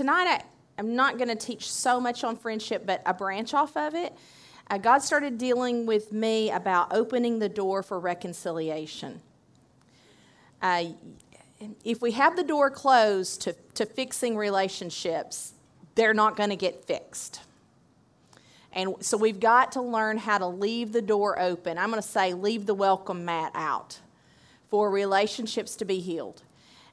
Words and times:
tonight 0.00 0.26
I, 0.26 0.42
I'm 0.78 0.96
not 0.96 1.18
going 1.18 1.28
to 1.28 1.34
teach 1.34 1.70
so 1.70 2.00
much 2.00 2.24
on 2.24 2.34
friendship, 2.34 2.86
but 2.86 3.02
a 3.04 3.12
branch 3.12 3.52
off 3.52 3.76
of 3.76 3.94
it. 3.94 4.14
Uh, 4.70 4.78
God 4.78 5.00
started 5.00 5.36
dealing 5.36 5.84
with 5.84 6.10
me 6.10 6.50
about 6.50 6.94
opening 6.94 7.38
the 7.38 7.50
door 7.50 7.82
for 7.82 8.00
reconciliation. 8.00 9.20
Uh, 10.62 10.84
if 11.84 12.00
we 12.00 12.12
have 12.12 12.34
the 12.34 12.42
door 12.42 12.70
closed 12.70 13.42
to, 13.42 13.54
to 13.74 13.84
fixing 13.84 14.38
relationships, 14.38 15.52
they're 15.96 16.14
not 16.14 16.34
going 16.34 16.48
to 16.48 16.56
get 16.56 16.82
fixed. 16.86 17.42
And 18.72 18.94
so 19.00 19.18
we've 19.18 19.38
got 19.38 19.72
to 19.72 19.82
learn 19.82 20.16
how 20.16 20.38
to 20.38 20.46
leave 20.46 20.92
the 20.92 21.02
door 21.02 21.38
open. 21.38 21.76
I'm 21.76 21.90
going 21.90 22.00
to 22.00 22.08
say, 22.08 22.32
leave 22.32 22.64
the 22.64 22.72
welcome 22.72 23.26
mat 23.26 23.52
out 23.54 23.98
for 24.70 24.90
relationships 24.90 25.76
to 25.76 25.84
be 25.84 26.00
healed. 26.00 26.40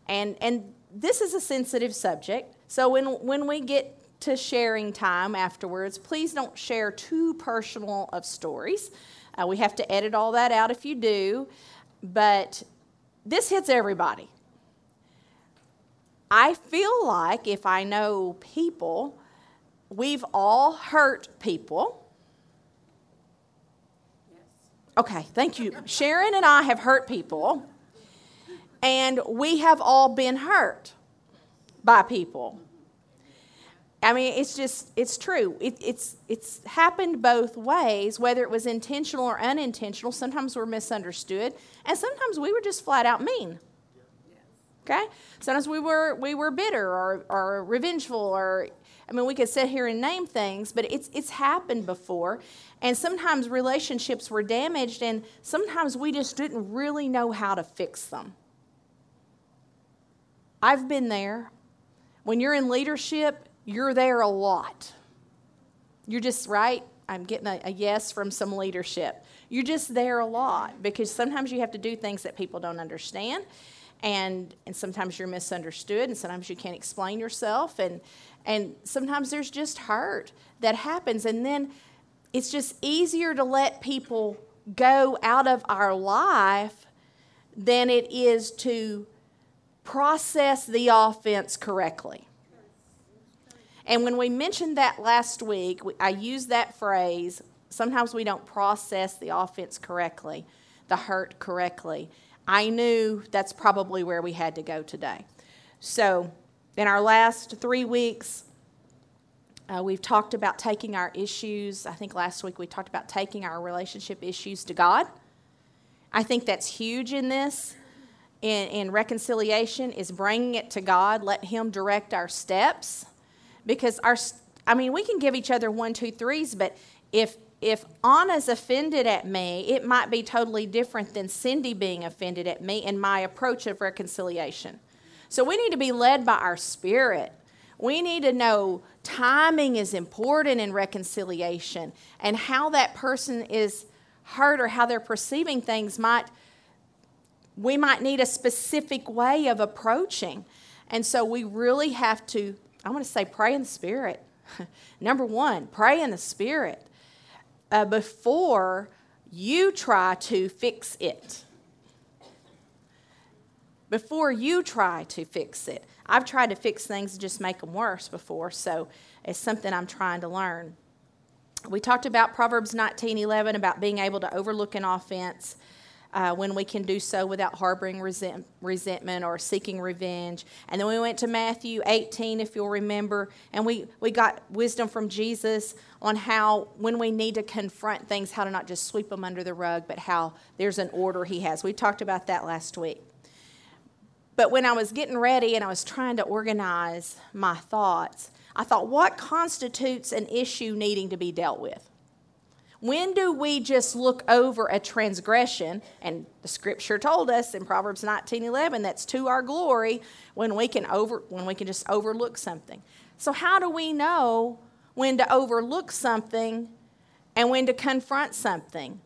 And, 0.10 0.36
and 0.42 0.74
this 0.94 1.22
is 1.22 1.34
a 1.34 1.40
sensitive 1.40 1.96
subject. 1.96 2.56
So 2.68 2.90
when, 2.90 3.06
when 3.06 3.48
we 3.48 3.62
get 3.62 3.94
to 4.22 4.36
sharing 4.36 4.92
time 4.92 5.36
afterwards, 5.36 5.98
please 5.98 6.34
don't 6.34 6.58
share 6.58 6.92
too 6.92 7.34
personal 7.36 8.10
of 8.12 8.26
stories. 8.26 8.92
Uh, 9.38 9.48
we 9.48 9.58
have 9.58 9.76
to 9.76 9.92
edit 9.92 10.14
all 10.14 10.32
that 10.34 10.52
out 10.52 10.72
if 10.72 10.86
you 10.86 10.96
do. 10.96 11.48
But 12.04 12.64
this 13.26 13.50
hits 13.50 13.70
everybody. 13.70 14.30
I 16.30 16.56
feel 16.56 17.06
like 17.06 17.48
if 17.48 17.66
I 17.66 17.84
know 17.84 18.36
people, 18.40 19.18
we've 19.90 20.26
all 20.34 20.74
hurt 20.74 21.28
people. 21.40 22.04
Okay, 24.98 25.26
thank 25.34 25.60
you. 25.60 25.74
Sharon 25.86 26.34
and 26.34 26.44
I 26.44 26.64
have 26.64 26.80
hurt 26.80 27.08
people, 27.08 27.64
and 28.82 29.22
we 29.28 29.60
have 29.60 29.80
all 29.80 30.10
been 30.10 30.38
hurt 30.38 30.94
by 31.84 32.02
people. 32.02 32.60
I 34.08 34.14
mean, 34.14 34.36
it's 34.40 34.56
just, 34.56 34.90
it's 34.96 35.18
true. 35.18 35.58
It, 35.60 35.76
it's, 35.82 36.16
it's 36.30 36.64
happened 36.66 37.22
both 37.22 37.58
ways, 37.58 38.22
whether 38.22 38.42
it 38.42 38.50
was 38.50 38.66
intentional 38.66 39.26
or 39.26 39.38
unintentional. 39.38 40.14
Sometimes 40.14 40.56
we're 40.56 40.66
misunderstood, 40.66 41.54
and 41.86 41.98
sometimes 41.98 42.40
we 42.40 42.54
were 42.54 42.62
just 42.62 42.86
flat 42.86 43.06
out 43.06 43.22
mean. 43.22 43.60
Okay? 44.86 45.04
Sometimes 45.42 45.68
we 45.68 45.80
were, 45.80 46.16
we 46.16 46.36
were 46.36 46.52
bitter 46.52 46.88
or, 46.88 47.26
or 47.28 47.66
revengeful 47.66 48.18
or 48.18 48.70
I 49.10 49.14
mean, 49.14 49.26
we 49.26 49.36
could 49.36 49.50
sit 49.50 49.68
here 49.68 49.88
and 49.88 50.00
name 50.00 50.26
things, 50.26 50.72
but 50.72 50.90
it's, 50.90 51.10
it's 51.14 51.30
happened 51.30 51.86
before. 51.86 52.40
And 52.82 52.96
sometimes 52.96 53.50
relationships 53.50 54.32
were 54.32 54.44
damaged, 54.44 55.04
and 55.04 55.24
sometimes 55.42 55.98
we 55.98 56.14
just 56.14 56.38
didn't 56.38 56.72
really 56.72 57.10
know 57.10 57.34
how 57.34 57.56
to 57.56 57.64
fix 57.64 58.06
them. 58.06 58.36
I've 60.62 60.88
been 60.88 61.10
there. 61.10 61.52
When 62.24 62.42
you're 62.42 62.54
in 62.54 62.68
leadership, 62.68 63.47
you're 63.68 63.94
there 63.94 64.22
a 64.22 64.28
lot. 64.28 64.94
You're 66.08 66.22
just, 66.22 66.48
right? 66.48 66.84
I'm 67.10 67.26
getting 67.26 67.48
a, 67.48 67.60
a 67.66 67.70
yes 67.70 68.12
from 68.14 68.32
some 68.32 68.56
leadership. 68.56 69.26
You're 69.50 69.64
just 69.64 69.94
there 69.94 70.20
a 70.20 70.26
lot 70.26 70.82
because 70.82 71.12
sometimes 71.12 71.52
you 71.52 71.60
have 71.60 71.72
to 71.72 71.78
do 71.78 71.96
things 71.96 72.24
that 72.24 72.36
people 72.36 72.60
don't 72.60 72.80
understand 72.80 73.46
and 74.04 74.54
and 74.66 74.76
sometimes 74.76 75.18
you're 75.18 75.28
misunderstood 75.28 76.08
and 76.08 76.16
sometimes 76.16 76.50
you 76.50 76.56
can't 76.56 76.76
explain 76.76 77.20
yourself 77.20 77.80
and 77.80 78.00
and 78.46 78.76
sometimes 78.84 79.32
there's 79.32 79.52
just 79.52 79.78
hurt 79.80 80.32
that 80.62 80.76
happens. 80.76 81.26
And 81.26 81.46
then 81.46 81.72
it's 82.32 82.50
just 82.50 82.76
easier 82.82 83.36
to 83.36 83.44
let 83.44 83.82
people 83.82 84.38
go 84.76 85.18
out 85.22 85.48
of 85.48 85.66
our 85.68 85.94
life 85.94 86.86
than 87.56 87.90
it 87.90 88.12
is 88.12 88.52
to 88.52 89.06
process 89.84 90.66
the 90.66 90.90
offense 90.90 91.58
correctly. 91.58 92.28
And 93.88 94.04
when 94.04 94.18
we 94.18 94.28
mentioned 94.28 94.78
that 94.78 95.00
last 95.00 95.42
week, 95.42 95.82
I 96.00 96.10
used 96.10 96.50
that 96.50 96.78
phrase. 96.78 97.42
Sometimes 97.70 98.14
we 98.14 98.26
don't 98.26 98.46
process 98.46 99.18
the 99.18 99.30
offense 99.30 99.78
correctly, 99.78 100.46
the 100.90 100.98
hurt 100.98 101.40
correctly. 101.40 102.10
I 102.46 102.70
knew 102.70 103.24
that's 103.32 103.54
probably 103.54 104.04
where 104.04 104.22
we 104.22 104.34
had 104.34 104.56
to 104.56 104.62
go 104.62 104.84
today. 104.84 105.26
So, 105.80 106.32
in 106.76 106.88
our 106.88 107.02
last 107.02 107.60
three 107.60 107.86
weeks, 107.86 108.44
uh, 109.70 109.82
we've 109.82 110.02
talked 110.02 110.34
about 110.34 110.60
taking 110.60 110.96
our 110.96 111.12
issues. 111.14 111.86
I 111.86 111.94
think 111.94 112.14
last 112.14 112.44
week 112.44 112.60
we 112.60 112.68
talked 112.68 112.88
about 112.88 113.10
taking 113.10 113.46
our 113.46 113.62
relationship 113.62 114.20
issues 114.22 114.64
to 114.66 114.74
God. 114.74 115.08
I 116.14 116.24
think 116.24 116.46
that's 116.46 116.68
huge 116.68 117.14
in 117.14 117.30
this. 117.30 117.76
In, 118.42 118.68
in 118.70 118.92
reconciliation 118.92 119.92
is 119.92 120.12
bringing 120.12 120.56
it 120.56 120.70
to 120.72 120.82
God, 120.82 121.24
let 121.24 121.46
Him 121.46 121.70
direct 121.72 122.14
our 122.14 122.28
steps. 122.28 123.06
Because 123.68 124.00
our, 124.00 124.18
I 124.66 124.74
mean, 124.74 124.92
we 124.92 125.04
can 125.04 125.20
give 125.20 125.36
each 125.36 125.52
other 125.52 125.70
one, 125.70 125.94
two, 125.94 126.10
threes, 126.10 126.56
but 126.56 126.76
if 127.12 127.38
if 127.60 127.86
Anna's 128.04 128.50
offended 128.50 129.08
at 129.08 129.26
me, 129.26 129.72
it 129.72 129.84
might 129.84 130.12
be 130.12 130.22
totally 130.22 130.68
different 130.68 131.16
than 131.16 131.28
Cindy 131.28 131.74
being 131.74 132.04
offended 132.04 132.48
at 132.48 132.62
me 132.62 132.86
in 132.86 133.00
my 133.00 133.22
approach 133.22 133.66
of 133.66 133.82
reconciliation. 133.82 134.80
So 135.30 135.44
we 135.44 135.58
need 135.58 135.72
to 135.72 135.78
be 135.78 135.92
led 135.92 136.24
by 136.24 136.38
our 136.38 136.56
spirit. 136.56 137.34
We 137.80 138.04
need 138.04 138.24
to 138.24 138.32
know 138.32 138.84
timing 139.02 139.76
is 139.76 139.94
important 139.94 140.62
in 140.62 140.72
reconciliation 140.72 141.94
and 142.20 142.38
how 142.38 142.70
that 142.70 142.94
person 142.94 143.44
is 143.44 143.86
hurt 144.24 144.60
or 144.60 144.68
how 144.68 144.86
they're 144.86 145.00
perceiving 145.00 145.62
things 145.62 145.98
might 145.98 146.28
we 147.56 147.76
might 147.76 148.04
need 148.04 148.20
a 148.20 148.26
specific 148.28 149.10
way 149.10 149.48
of 149.48 149.60
approaching. 149.60 150.46
And 150.90 151.04
so 151.04 151.26
we 151.26 151.44
really 151.44 151.90
have 151.90 152.24
to 152.28 152.56
I 152.88 152.90
want 152.90 153.04
to 153.04 153.12
say 153.12 153.26
pray 153.26 153.54
in 153.54 153.64
the 153.64 153.68
spirit. 153.68 154.24
Number 155.02 155.26
1, 155.26 155.68
pray 155.68 156.02
in 156.02 156.10
the 156.10 156.18
spirit 156.18 156.82
uh, 157.70 157.84
before 157.84 158.88
you 159.30 159.74
try 159.74 160.16
to 160.16 160.48
fix 160.48 160.96
it. 161.02 161.44
Before 163.90 164.32
you 164.32 164.64
try 164.64 165.04
to 165.10 165.26
fix 165.26 165.68
it. 165.68 165.84
I've 166.06 166.24
tried 166.24 166.50
to 166.52 166.56
fix 166.56 166.88
things 166.88 167.12
and 167.12 167.20
just 167.20 167.42
make 167.42 167.60
them 167.60 167.74
worse 167.74 168.08
before, 168.08 168.52
so 168.52 168.88
it's 169.26 169.38
something 169.38 169.74
I'm 169.74 169.86
trying 169.86 170.22
to 170.22 170.30
learn. 170.30 170.78
We 171.68 171.82
talked 171.82 172.06
about 172.06 172.36
Proverbs 172.36 172.74
19:11 172.74 173.58
about 173.58 173.82
being 173.82 173.98
able 173.98 174.22
to 174.22 174.34
overlook 174.34 174.76
an 174.76 174.86
offense 174.86 175.58
uh, 176.14 176.34
when 176.34 176.56
we 176.56 176.64
can 176.64 176.84
do 176.84 177.00
so 177.00 177.26
without 177.26 177.56
harboring 177.56 178.02
resent, 178.02 178.46
resentment 178.62 179.24
or 179.24 179.38
seeking 179.38 179.80
revenge. 179.80 180.46
And 180.70 180.80
then 180.80 180.88
we 180.88 181.00
went 181.00 181.18
to 181.20 181.28
Matthew 181.28 181.82
18, 181.86 182.40
if 182.40 182.56
you'll 182.56 182.70
remember, 182.70 183.30
and 183.54 183.66
we, 183.66 183.86
we 184.00 184.12
got 184.12 184.42
wisdom 184.50 184.88
from 184.88 185.10
Jesus 185.10 185.76
on 186.02 186.16
how, 186.16 186.70
when 186.78 187.00
we 187.00 187.12
need 187.12 187.36
to 187.36 187.44
confront 187.44 188.08
things, 188.08 188.32
how 188.32 188.44
to 188.44 188.52
not 188.52 188.68
just 188.68 188.86
sweep 188.86 189.10
them 189.10 189.24
under 189.24 189.44
the 189.44 189.54
rug, 189.54 189.84
but 189.88 190.00
how 190.00 190.34
there's 190.58 190.80
an 190.80 190.90
order 190.94 191.26
He 191.26 191.42
has. 191.42 191.64
We 191.64 191.74
talked 191.74 192.02
about 192.02 192.28
that 192.28 192.46
last 192.46 192.78
week. 192.78 193.04
But 194.36 194.52
when 194.52 194.66
I 194.66 194.72
was 194.74 194.92
getting 194.92 195.18
ready 195.18 195.56
and 195.56 195.64
I 195.64 195.68
was 195.68 195.84
trying 195.84 196.18
to 196.18 196.24
organize 196.24 197.18
my 197.34 197.56
thoughts, 197.56 198.30
I 198.56 198.64
thought, 198.64 198.88
what 198.88 199.18
constitutes 199.18 200.12
an 200.12 200.28
issue 200.28 200.76
needing 200.76 201.10
to 201.10 201.18
be 201.18 201.32
dealt 201.32 201.60
with? 201.60 201.90
When 202.80 203.14
do 203.14 203.32
we 203.32 203.60
just 203.60 203.96
look 203.96 204.24
over 204.30 204.68
a 204.68 204.80
transgression? 204.80 205.82
And 206.02 206.28
the 206.44 206.48
scripture 206.48 207.00
told 207.00 207.30
us 207.32 207.56
in 207.56 207.66
Proverbs 207.66 208.04
19:11 208.04 208.84
that's 208.84 209.06
to 209.08 209.28
our 209.28 209.42
glory 209.42 210.02
when 210.36 210.56
we 210.56 210.68
can 210.68 210.86
over 210.86 211.24
when 211.30 211.46
we 211.46 211.56
can 211.56 211.66
just 211.66 211.90
overlook 211.90 212.38
something. 212.38 212.84
So 213.18 213.32
how 213.32 213.58
do 213.58 213.70
we 213.70 213.94
know 213.94 214.60
when 214.94 215.18
to 215.18 215.34
overlook 215.34 215.92
something 215.92 216.70
and 217.36 217.50
when 217.50 217.66
to 217.66 217.74
confront 217.74 218.36
something? 218.36 219.02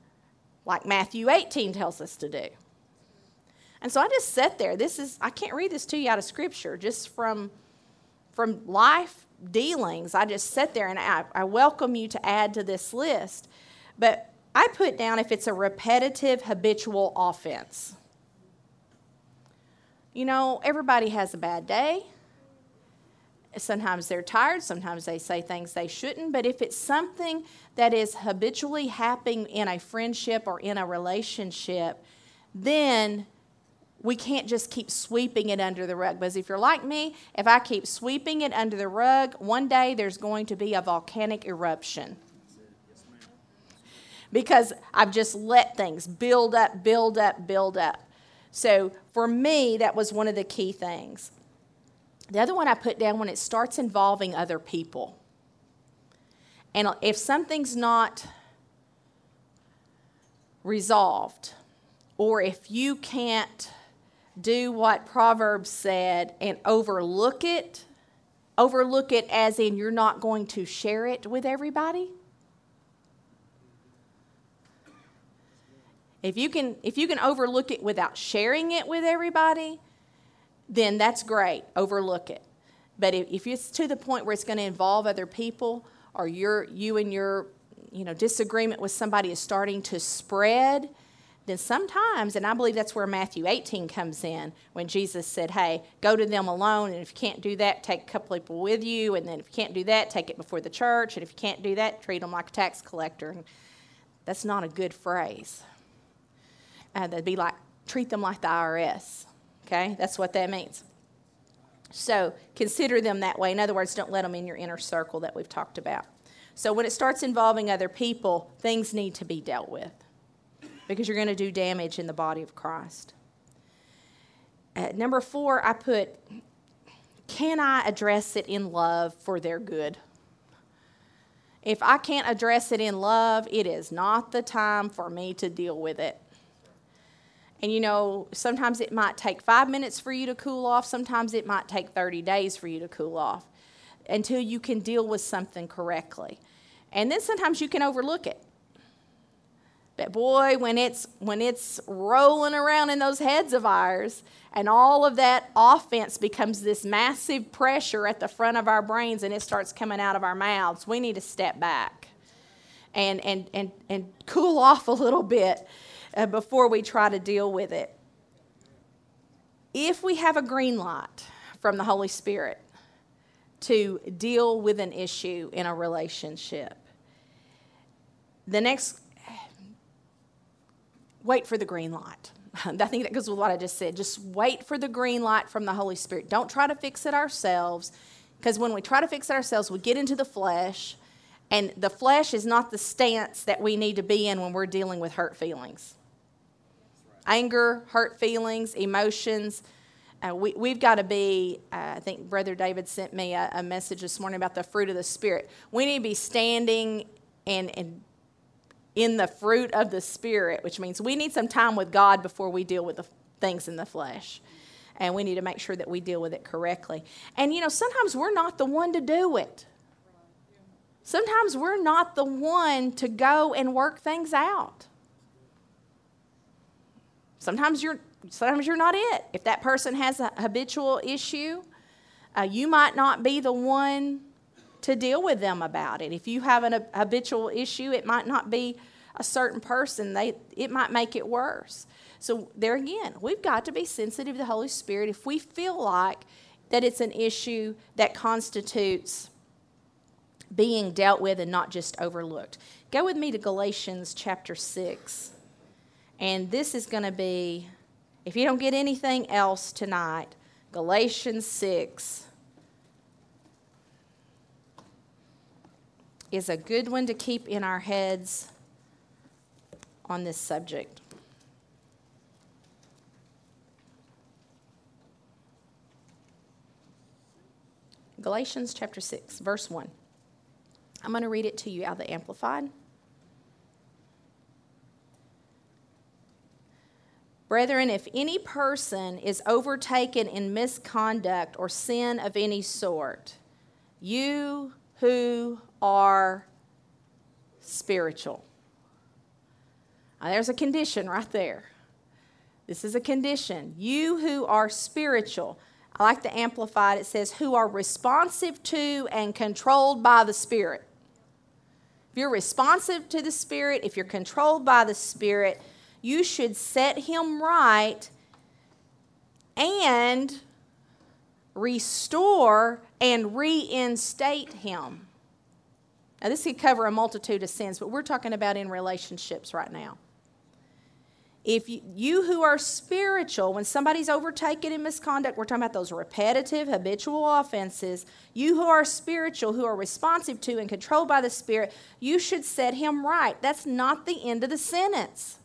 Like 0.65 0.85
Matthew 0.85 1.29
18 1.29 1.71
tells 1.73 2.01
us 2.01 2.17
to 2.17 2.29
do. 2.29 2.49
And 3.81 3.91
so 3.91 4.01
I 4.01 4.07
just 4.09 4.29
sat 4.29 4.59
there. 4.59 4.75
This 4.75 4.99
is 4.99 5.17
I 5.21 5.29
can't 5.29 5.53
read 5.53 5.71
this 5.71 5.85
to 5.87 5.97
you 5.97 6.09
out 6.09 6.17
of 6.17 6.25
scripture, 6.25 6.75
just 6.75 7.07
from 7.09 7.51
from 8.33 8.65
life 8.67 9.25
dealings. 9.49 10.13
I 10.13 10.25
just 10.25 10.51
sat 10.51 10.73
there 10.73 10.87
and 10.87 10.99
I, 10.99 11.25
I 11.33 11.43
welcome 11.45 11.95
you 11.95 12.07
to 12.09 12.25
add 12.25 12.53
to 12.55 12.63
this 12.63 12.93
list. 12.93 13.47
But 14.01 14.33
I 14.55 14.67
put 14.73 14.97
down 14.97 15.19
if 15.19 15.31
it's 15.31 15.45
a 15.45 15.53
repetitive, 15.53 16.41
habitual 16.41 17.13
offense. 17.15 17.93
You 20.11 20.25
know, 20.25 20.59
everybody 20.63 21.09
has 21.09 21.35
a 21.35 21.37
bad 21.37 21.67
day. 21.67 22.01
Sometimes 23.57 24.07
they're 24.07 24.23
tired, 24.23 24.63
sometimes 24.63 25.05
they 25.05 25.19
say 25.19 25.41
things 25.41 25.73
they 25.73 25.87
shouldn't, 25.87 26.31
but 26.31 26.45
if 26.47 26.61
it's 26.63 26.75
something 26.75 27.43
that 27.75 27.93
is 27.93 28.15
habitually 28.15 28.87
happening 28.87 29.45
in 29.45 29.67
a 29.67 29.77
friendship 29.77 30.43
or 30.47 30.59
in 30.59 30.79
a 30.79 30.85
relationship, 30.85 32.03
then 32.55 33.27
we 34.01 34.15
can't 34.15 34.47
just 34.47 34.71
keep 34.71 34.89
sweeping 34.89 35.49
it 35.49 35.59
under 35.59 35.85
the 35.85 35.95
rug. 35.95 36.19
Because 36.19 36.37
if 36.37 36.49
you're 36.49 36.57
like 36.57 36.83
me, 36.83 37.13
if 37.37 37.45
I 37.45 37.59
keep 37.59 37.85
sweeping 37.85 38.41
it 38.41 38.53
under 38.53 38.77
the 38.77 38.87
rug, 38.87 39.35
one 39.35 39.67
day 39.67 39.93
there's 39.93 40.17
going 40.17 40.47
to 40.47 40.55
be 40.55 40.73
a 40.73 40.81
volcanic 40.81 41.45
eruption. 41.45 42.15
Because 44.31 44.71
I've 44.93 45.11
just 45.11 45.35
let 45.35 45.75
things 45.75 46.07
build 46.07 46.55
up, 46.55 46.83
build 46.83 47.17
up, 47.17 47.45
build 47.47 47.77
up. 47.77 48.01
So 48.51 48.91
for 49.13 49.27
me, 49.27 49.77
that 49.77 49.95
was 49.95 50.13
one 50.13 50.27
of 50.27 50.35
the 50.35 50.43
key 50.43 50.71
things. 50.71 51.31
The 52.29 52.39
other 52.39 52.55
one 52.55 52.67
I 52.67 52.75
put 52.75 52.97
down 52.97 53.19
when 53.19 53.27
it 53.27 53.37
starts 53.37 53.77
involving 53.77 54.33
other 54.33 54.57
people. 54.59 55.17
And 56.73 56.87
if 57.01 57.17
something's 57.17 57.75
not 57.75 58.25
resolved, 60.63 61.53
or 62.17 62.41
if 62.41 62.71
you 62.71 62.95
can't 62.95 63.71
do 64.39 64.71
what 64.71 65.05
Proverbs 65.05 65.69
said 65.69 66.33
and 66.39 66.57
overlook 66.63 67.43
it, 67.43 67.83
overlook 68.57 69.11
it 69.11 69.27
as 69.29 69.59
in 69.59 69.75
you're 69.75 69.91
not 69.91 70.21
going 70.21 70.45
to 70.47 70.65
share 70.65 71.05
it 71.05 71.27
with 71.27 71.45
everybody. 71.45 72.09
If 76.23 76.37
you 76.37 76.49
can 76.49 76.75
if 76.83 76.97
you 76.97 77.07
can 77.07 77.19
overlook 77.19 77.71
it 77.71 77.81
without 77.81 78.17
sharing 78.17 78.71
it 78.71 78.87
with 78.87 79.03
everybody, 79.03 79.79
then 80.69 80.97
that's 80.97 81.23
great. 81.23 81.63
Overlook 81.75 82.29
it. 82.29 82.43
But 82.99 83.13
if, 83.13 83.27
if 83.31 83.47
it's 83.47 83.71
to 83.71 83.87
the 83.87 83.97
point 83.97 84.25
where 84.25 84.33
it's 84.33 84.43
going 84.43 84.57
to 84.57 84.63
involve 84.63 85.07
other 85.07 85.25
people 85.25 85.85
or 86.13 86.27
you 86.27 86.65
you 86.71 86.97
and 86.97 87.11
your 87.11 87.47
you 87.91 88.03
know 88.03 88.13
disagreement 88.13 88.81
with 88.81 88.91
somebody 88.91 89.31
is 89.31 89.39
starting 89.39 89.81
to 89.83 89.99
spread, 89.99 90.89
then 91.47 91.57
sometimes, 91.57 92.35
and 92.35 92.45
I 92.45 92.53
believe 92.53 92.75
that's 92.75 92.93
where 92.93 93.07
Matthew 93.07 93.47
18 93.47 93.87
comes 93.87 94.23
in, 94.23 94.53
when 94.73 94.87
Jesus 94.87 95.25
said, 95.25 95.51
Hey, 95.51 95.81
go 95.99 96.15
to 96.15 96.25
them 96.25 96.47
alone, 96.47 96.91
and 96.93 97.01
if 97.01 97.11
you 97.11 97.15
can't 97.15 97.41
do 97.41 97.55
that, 97.55 97.83
take 97.83 98.03
a 98.03 98.05
couple 98.05 98.37
people 98.37 98.61
with 98.61 98.83
you, 98.83 99.15
and 99.15 99.27
then 99.27 99.39
if 99.39 99.47
you 99.47 99.53
can't 99.53 99.73
do 99.73 99.83
that, 99.85 100.11
take 100.11 100.29
it 100.29 100.37
before 100.37 100.61
the 100.61 100.69
church, 100.69 101.17
and 101.17 101.23
if 101.23 101.31
you 101.31 101.35
can't 101.35 101.63
do 101.63 101.73
that, 101.75 102.03
treat 102.03 102.19
them 102.19 102.31
like 102.31 102.49
a 102.49 102.51
tax 102.51 102.81
collector. 102.81 103.31
And 103.31 103.43
that's 104.25 104.45
not 104.45 104.63
a 104.63 104.67
good 104.67 104.93
phrase. 104.93 105.63
Uh, 106.95 107.07
that'd 107.07 107.25
be 107.25 107.35
like, 107.35 107.55
treat 107.87 108.09
them 108.09 108.21
like 108.21 108.41
the 108.41 108.47
IRS. 108.47 109.25
Okay? 109.65 109.95
That's 109.97 110.17
what 110.17 110.33
that 110.33 110.49
means. 110.49 110.83
So 111.91 112.33
consider 112.55 113.01
them 113.01 113.19
that 113.19 113.37
way. 113.37 113.51
In 113.51 113.59
other 113.59 113.73
words, 113.73 113.93
don't 113.95 114.11
let 114.11 114.23
them 114.23 114.35
in 114.35 114.47
your 114.47 114.55
inner 114.55 114.77
circle 114.77 115.19
that 115.21 115.35
we've 115.35 115.49
talked 115.49 115.77
about. 115.77 116.05
So 116.55 116.73
when 116.73 116.85
it 116.85 116.91
starts 116.91 117.23
involving 117.23 117.69
other 117.69 117.89
people, 117.89 118.51
things 118.59 118.93
need 118.93 119.15
to 119.15 119.25
be 119.25 119.41
dealt 119.41 119.69
with 119.69 119.91
because 120.87 121.07
you're 121.07 121.15
going 121.15 121.27
to 121.27 121.35
do 121.35 121.51
damage 121.51 121.99
in 121.99 122.07
the 122.07 122.13
body 122.13 122.41
of 122.41 122.55
Christ. 122.55 123.13
Uh, 124.75 124.89
number 124.95 125.21
four, 125.21 125.65
I 125.65 125.73
put, 125.73 126.09
can 127.27 127.59
I 127.59 127.81
address 127.85 128.35
it 128.35 128.47
in 128.47 128.71
love 128.71 129.13
for 129.13 129.39
their 129.39 129.59
good? 129.59 129.97
If 131.63 131.83
I 131.83 131.97
can't 131.97 132.27
address 132.27 132.71
it 132.71 132.81
in 132.81 132.99
love, 132.99 133.47
it 133.51 133.67
is 133.67 133.91
not 133.91 134.31
the 134.31 134.41
time 134.41 134.89
for 134.89 135.09
me 135.09 135.33
to 135.35 135.49
deal 135.49 135.79
with 135.79 135.99
it. 135.99 136.19
And 137.61 137.71
you 137.71 137.79
know, 137.79 138.27
sometimes 138.31 138.81
it 138.81 138.91
might 138.91 139.17
take 139.17 139.41
five 139.41 139.69
minutes 139.69 139.99
for 139.99 140.11
you 140.11 140.25
to 140.27 140.35
cool 140.35 140.65
off, 140.65 140.85
sometimes 140.85 141.33
it 141.33 141.45
might 141.45 141.67
take 141.67 141.89
30 141.89 142.21
days 142.21 142.57
for 142.57 142.67
you 142.67 142.79
to 142.79 142.87
cool 142.87 143.17
off 143.17 143.45
until 144.09 144.39
you 144.39 144.59
can 144.59 144.79
deal 144.79 145.07
with 145.07 145.21
something 145.21 145.67
correctly. 145.67 146.39
And 146.91 147.11
then 147.11 147.21
sometimes 147.21 147.61
you 147.61 147.69
can 147.69 147.81
overlook 147.81 148.25
it. 148.27 148.41
But 149.95 150.11
boy, 150.11 150.57
when 150.57 150.77
it's 150.77 151.07
when 151.19 151.41
it's 151.41 151.79
rolling 151.87 152.55
around 152.55 152.89
in 152.89 152.97
those 152.97 153.19
heads 153.19 153.53
of 153.53 153.65
ours, 153.65 154.23
and 154.53 154.67
all 154.67 155.05
of 155.05 155.17
that 155.17 155.51
offense 155.55 156.17
becomes 156.17 156.61
this 156.61 156.83
massive 156.83 157.51
pressure 157.51 158.07
at 158.07 158.19
the 158.19 158.27
front 158.27 158.57
of 158.57 158.67
our 158.67 158.81
brains 158.81 159.21
and 159.21 159.33
it 159.33 159.41
starts 159.41 159.71
coming 159.71 159.99
out 159.99 160.15
of 160.15 160.23
our 160.23 160.33
mouths, 160.33 160.87
we 160.87 160.99
need 160.99 161.15
to 161.15 161.21
step 161.21 161.59
back 161.59 162.07
and 162.93 163.23
and 163.23 163.49
and, 163.53 163.71
and 163.89 164.11
cool 164.25 164.57
off 164.69 164.87
a 164.87 164.91
little 164.91 165.23
bit 165.23 165.67
uh, 166.15 166.25
before 166.25 166.67
we 166.67 166.81
try 166.81 167.09
to 167.09 167.19
deal 167.19 167.51
with 167.51 167.71
it. 167.71 167.95
If 169.73 170.03
we 170.03 170.15
have 170.15 170.37
a 170.37 170.41
green 170.41 170.77
light 170.77 171.27
from 171.59 171.77
the 171.77 171.83
Holy 171.83 172.07
Spirit 172.07 172.59
to 173.61 173.99
deal 174.17 174.59
with 174.59 174.79
an 174.79 174.91
issue 174.91 175.49
in 175.53 175.65
a 175.65 175.73
relationship, 175.73 176.75
the 178.47 178.59
next, 178.59 178.99
wait 181.23 181.47
for 181.47 181.57
the 181.57 181.65
green 181.65 181.91
light. 181.91 182.31
I 182.65 182.85
think 182.85 183.03
that 183.03 183.13
goes 183.13 183.29
with 183.29 183.39
what 183.39 183.51
I 183.51 183.55
just 183.55 183.77
said. 183.77 183.95
Just 183.95 184.19
wait 184.19 184.65
for 184.65 184.77
the 184.77 184.89
green 184.89 185.23
light 185.23 185.49
from 185.49 185.63
the 185.63 185.73
Holy 185.73 185.95
Spirit. 185.95 186.29
Don't 186.29 186.49
try 186.49 186.67
to 186.67 186.75
fix 186.75 187.05
it 187.05 187.13
ourselves, 187.13 187.93
because 188.39 188.59
when 188.59 188.73
we 188.73 188.81
try 188.81 188.99
to 188.99 189.07
fix 189.07 189.29
it 189.29 189.33
ourselves, 189.33 189.71
we 189.71 189.79
get 189.79 189.95
into 189.95 190.17
the 190.17 190.25
flesh, 190.25 190.97
and 191.49 191.73
the 191.77 191.89
flesh 191.89 192.33
is 192.33 192.45
not 192.45 192.71
the 192.71 192.77
stance 192.77 193.43
that 193.43 193.61
we 193.61 193.77
need 193.77 193.95
to 193.95 194.03
be 194.03 194.27
in 194.27 194.41
when 194.41 194.51
we're 194.51 194.65
dealing 194.65 194.99
with 194.99 195.13
hurt 195.13 195.37
feelings 195.37 195.95
anger, 197.25 197.83
hurt 197.87 198.19
feelings, 198.19 198.73
emotions. 198.73 199.63
Uh, 200.21 200.35
we, 200.35 200.53
we've 200.55 200.79
got 200.79 200.95
to 200.95 201.03
be, 201.03 201.59
uh, 201.71 201.93
I 201.95 201.99
think 201.99 202.29
Brother 202.29 202.53
David 202.55 202.87
sent 202.87 203.13
me 203.13 203.33
a, 203.33 203.49
a, 203.53 203.63
message 203.63 204.01
this 204.01 204.19
morning 204.19 204.35
about 204.35 204.53
the 204.53 204.63
fruit 204.63 204.89
of 204.89 204.95
the 204.95 205.03
Spirit. 205.03 205.49
We 205.71 205.85
need 205.85 205.97
to 205.97 206.03
be 206.03 206.13
standing 206.13 207.05
and, 207.47 207.75
and 207.77 208.01
in 208.95 209.17
the 209.17 209.27
fruit 209.27 209.71
of 209.73 209.89
the 209.89 210.01
Spirit, 210.01 210.63
which 210.63 210.79
means 210.79 211.01
we 211.01 211.15
need 211.15 211.31
some 211.31 211.47
time 211.47 211.75
with 211.75 211.91
God 211.91 212.21
before 212.21 212.49
we 212.49 212.63
deal 212.63 212.85
with 212.85 212.97
the 212.97 213.05
things 213.39 213.67
in 213.67 213.75
the 213.75 213.85
flesh. 213.85 214.41
And 214.97 215.15
we 215.15 215.23
need 215.23 215.35
to 215.35 215.41
make 215.41 215.59
sure 215.59 215.75
that 215.75 215.89
we 215.89 215.99
deal 215.99 216.21
with 216.21 216.33
it 216.33 216.43
correctly. 216.43 217.03
And, 217.35 217.53
you 217.53 217.61
know, 217.61 217.69
sometimes 217.69 218.15
we're 218.15 218.33
not 218.33 218.57
the 218.57 218.65
one 218.65 218.93
to 218.93 219.01
do 219.01 219.37
it. 219.37 219.65
Sometimes 221.03 221.57
we're 221.57 221.81
not 221.81 222.15
the 222.15 222.23
one 222.23 222.91
to 222.93 223.07
go 223.07 223.53
and 223.53 223.73
work 223.73 223.99
things 223.99 224.33
out. 224.33 224.85
Sometimes 227.41 227.81
you're 227.81 227.99
sometimes 228.29 228.67
you're 228.67 228.77
not 228.77 228.93
it. 228.95 229.25
If 229.33 229.43
that 229.45 229.63
person 229.63 229.95
has 229.95 230.19
a 230.19 230.31
habitual 230.37 231.01
issue, 231.03 231.63
uh, 232.37 232.43
you 232.43 232.67
might 232.67 232.95
not 232.95 233.23
be 233.23 233.39
the 233.39 233.51
one 233.51 234.21
to 234.81 234.95
deal 234.95 235.23
with 235.23 235.39
them 235.39 235.63
about 235.63 236.03
it. 236.03 236.13
If 236.13 236.27
you 236.27 236.41
have 236.41 236.63
an, 236.63 236.73
a 236.73 236.83
habitual 236.93 237.49
issue, 237.49 237.91
it 237.91 238.05
might 238.05 238.27
not 238.27 238.51
be 238.51 238.77
a 239.15 239.23
certain 239.23 239.59
person. 239.59 240.13
They 240.13 240.35
it 240.55 240.69
might 240.69 240.91
make 240.91 241.15
it 241.15 241.27
worse. 241.27 241.87
So 242.19 242.51
there 242.55 242.75
again, 242.75 243.15
we've 243.21 243.41
got 243.41 243.65
to 243.65 243.71
be 243.71 243.85
sensitive 243.85 244.35
to 244.35 244.37
the 244.37 244.45
Holy 244.45 244.67
Spirit 244.67 245.09
if 245.09 245.25
we 245.25 245.39
feel 245.39 245.83
like 245.83 246.19
that 246.69 246.83
it's 246.83 247.01
an 247.01 247.11
issue 247.11 247.73
that 247.95 248.13
constitutes 248.13 249.31
being 250.55 250.91
dealt 250.91 251.19
with 251.19 251.39
and 251.39 251.49
not 251.49 251.71
just 251.71 251.99
overlooked. 251.99 252.59
Go 252.91 253.03
with 253.03 253.17
me 253.17 253.31
to 253.31 253.39
Galatians 253.39 254.13
chapter 254.13 254.53
6. 254.53 255.31
And 256.21 256.51
this 256.51 256.75
is 256.75 256.85
going 256.85 257.01
to 257.01 257.11
be, 257.11 257.67
if 258.25 258.35
you 258.35 258.45
don't 258.45 258.59
get 258.59 258.75
anything 258.75 259.27
else 259.31 259.71
tonight, 259.71 260.35
Galatians 260.71 261.47
6 261.47 262.27
is 266.31 266.47
a 266.47 266.55
good 266.55 266.87
one 266.87 267.07
to 267.07 267.15
keep 267.15 267.47
in 267.47 267.63
our 267.63 267.79
heads 267.79 268.49
on 270.05 270.23
this 270.23 270.37
subject. 270.37 271.01
Galatians 278.21 278.75
chapter 278.75 279.01
6, 279.01 279.39
verse 279.39 279.71
1. 279.71 279.89
I'm 281.03 281.09
going 281.09 281.23
to 281.23 281.29
read 281.29 281.47
it 281.47 281.57
to 281.57 281.71
you 281.71 281.83
out 281.83 281.93
of 281.93 281.97
the 281.97 282.13
Amplified. 282.13 282.69
Brethren, 287.51 287.89
if 287.89 288.07
any 288.13 288.39
person 288.39 289.17
is 289.17 289.43
overtaken 289.45 290.25
in 290.25 290.53
misconduct 290.53 291.57
or 291.59 291.67
sin 291.67 292.17
of 292.17 292.37
any 292.37 292.61
sort, 292.61 293.33
you 293.99 294.71
who 295.01 295.59
are 295.81 296.47
spiritual. 297.59 298.45
Now, 300.21 300.29
there's 300.29 300.47
a 300.47 300.53
condition 300.53 301.09
right 301.09 301.29
there. 301.33 301.65
This 302.67 302.85
is 302.85 302.95
a 302.95 303.01
condition. 303.01 303.75
You 303.77 304.19
who 304.19 304.45
are 304.45 304.69
spiritual. 304.69 305.59
I 305.97 306.03
like 306.03 306.23
the 306.23 306.33
Amplified, 306.33 306.99
it 306.99 307.05
says, 307.05 307.33
who 307.33 307.53
are 307.55 307.67
responsive 307.67 308.63
to 308.63 309.09
and 309.11 309.35
controlled 309.35 310.01
by 310.01 310.23
the 310.23 310.31
Spirit. 310.31 310.85
If 312.13 312.17
you're 312.17 312.29
responsive 312.29 313.09
to 313.09 313.21
the 313.21 313.29
Spirit, 313.29 313.81
if 313.83 313.97
you're 313.97 314.05
controlled 314.05 314.63
by 314.63 314.85
the 314.85 314.95
Spirit, 314.95 315.61
you 316.01 316.23
should 316.23 316.55
set 316.55 316.99
him 316.99 317.41
right 317.41 318.09
and 319.55 320.39
restore 321.53 322.81
and 322.99 323.35
reinstate 323.35 324.53
him. 324.53 325.07
Now, 326.21 326.29
this 326.29 326.43
could 326.43 326.59
cover 326.59 326.85
a 326.85 326.91
multitude 326.91 327.43
of 327.43 327.49
sins, 327.49 327.79
but 327.79 327.89
we're 327.89 328.03
talking 328.03 328.33
about 328.33 328.57
in 328.57 328.69
relationships 328.69 329.53
right 329.53 329.71
now. 329.71 329.97
If 331.43 331.67
you, 331.67 331.81
you, 331.95 332.21
who 332.23 332.43
are 332.43 332.59
spiritual, 332.59 333.53
when 333.53 333.65
somebody's 333.65 334.09
overtaken 334.09 334.71
in 334.71 334.83
misconduct, 334.83 335.39
we're 335.39 335.45
talking 335.45 335.63
about 335.63 335.73
those 335.73 335.91
repetitive, 335.91 336.67
habitual 336.67 337.27
offenses. 337.27 338.05
You 338.35 338.55
who 338.55 338.67
are 338.67 338.85
spiritual, 338.85 339.53
who 339.53 339.65
are 339.65 339.75
responsive 339.75 340.39
to 340.41 340.59
and 340.59 340.69
controlled 340.69 341.07
by 341.07 341.19
the 341.19 341.31
Spirit, 341.31 341.73
you 341.99 342.19
should 342.19 342.45
set 342.45 342.75
him 342.75 343.03
right. 343.03 343.41
That's 343.41 343.65
not 343.65 344.05
the 344.05 344.23
end 344.23 344.43
of 344.43 344.51
the 344.51 344.57
sentence. 344.59 345.39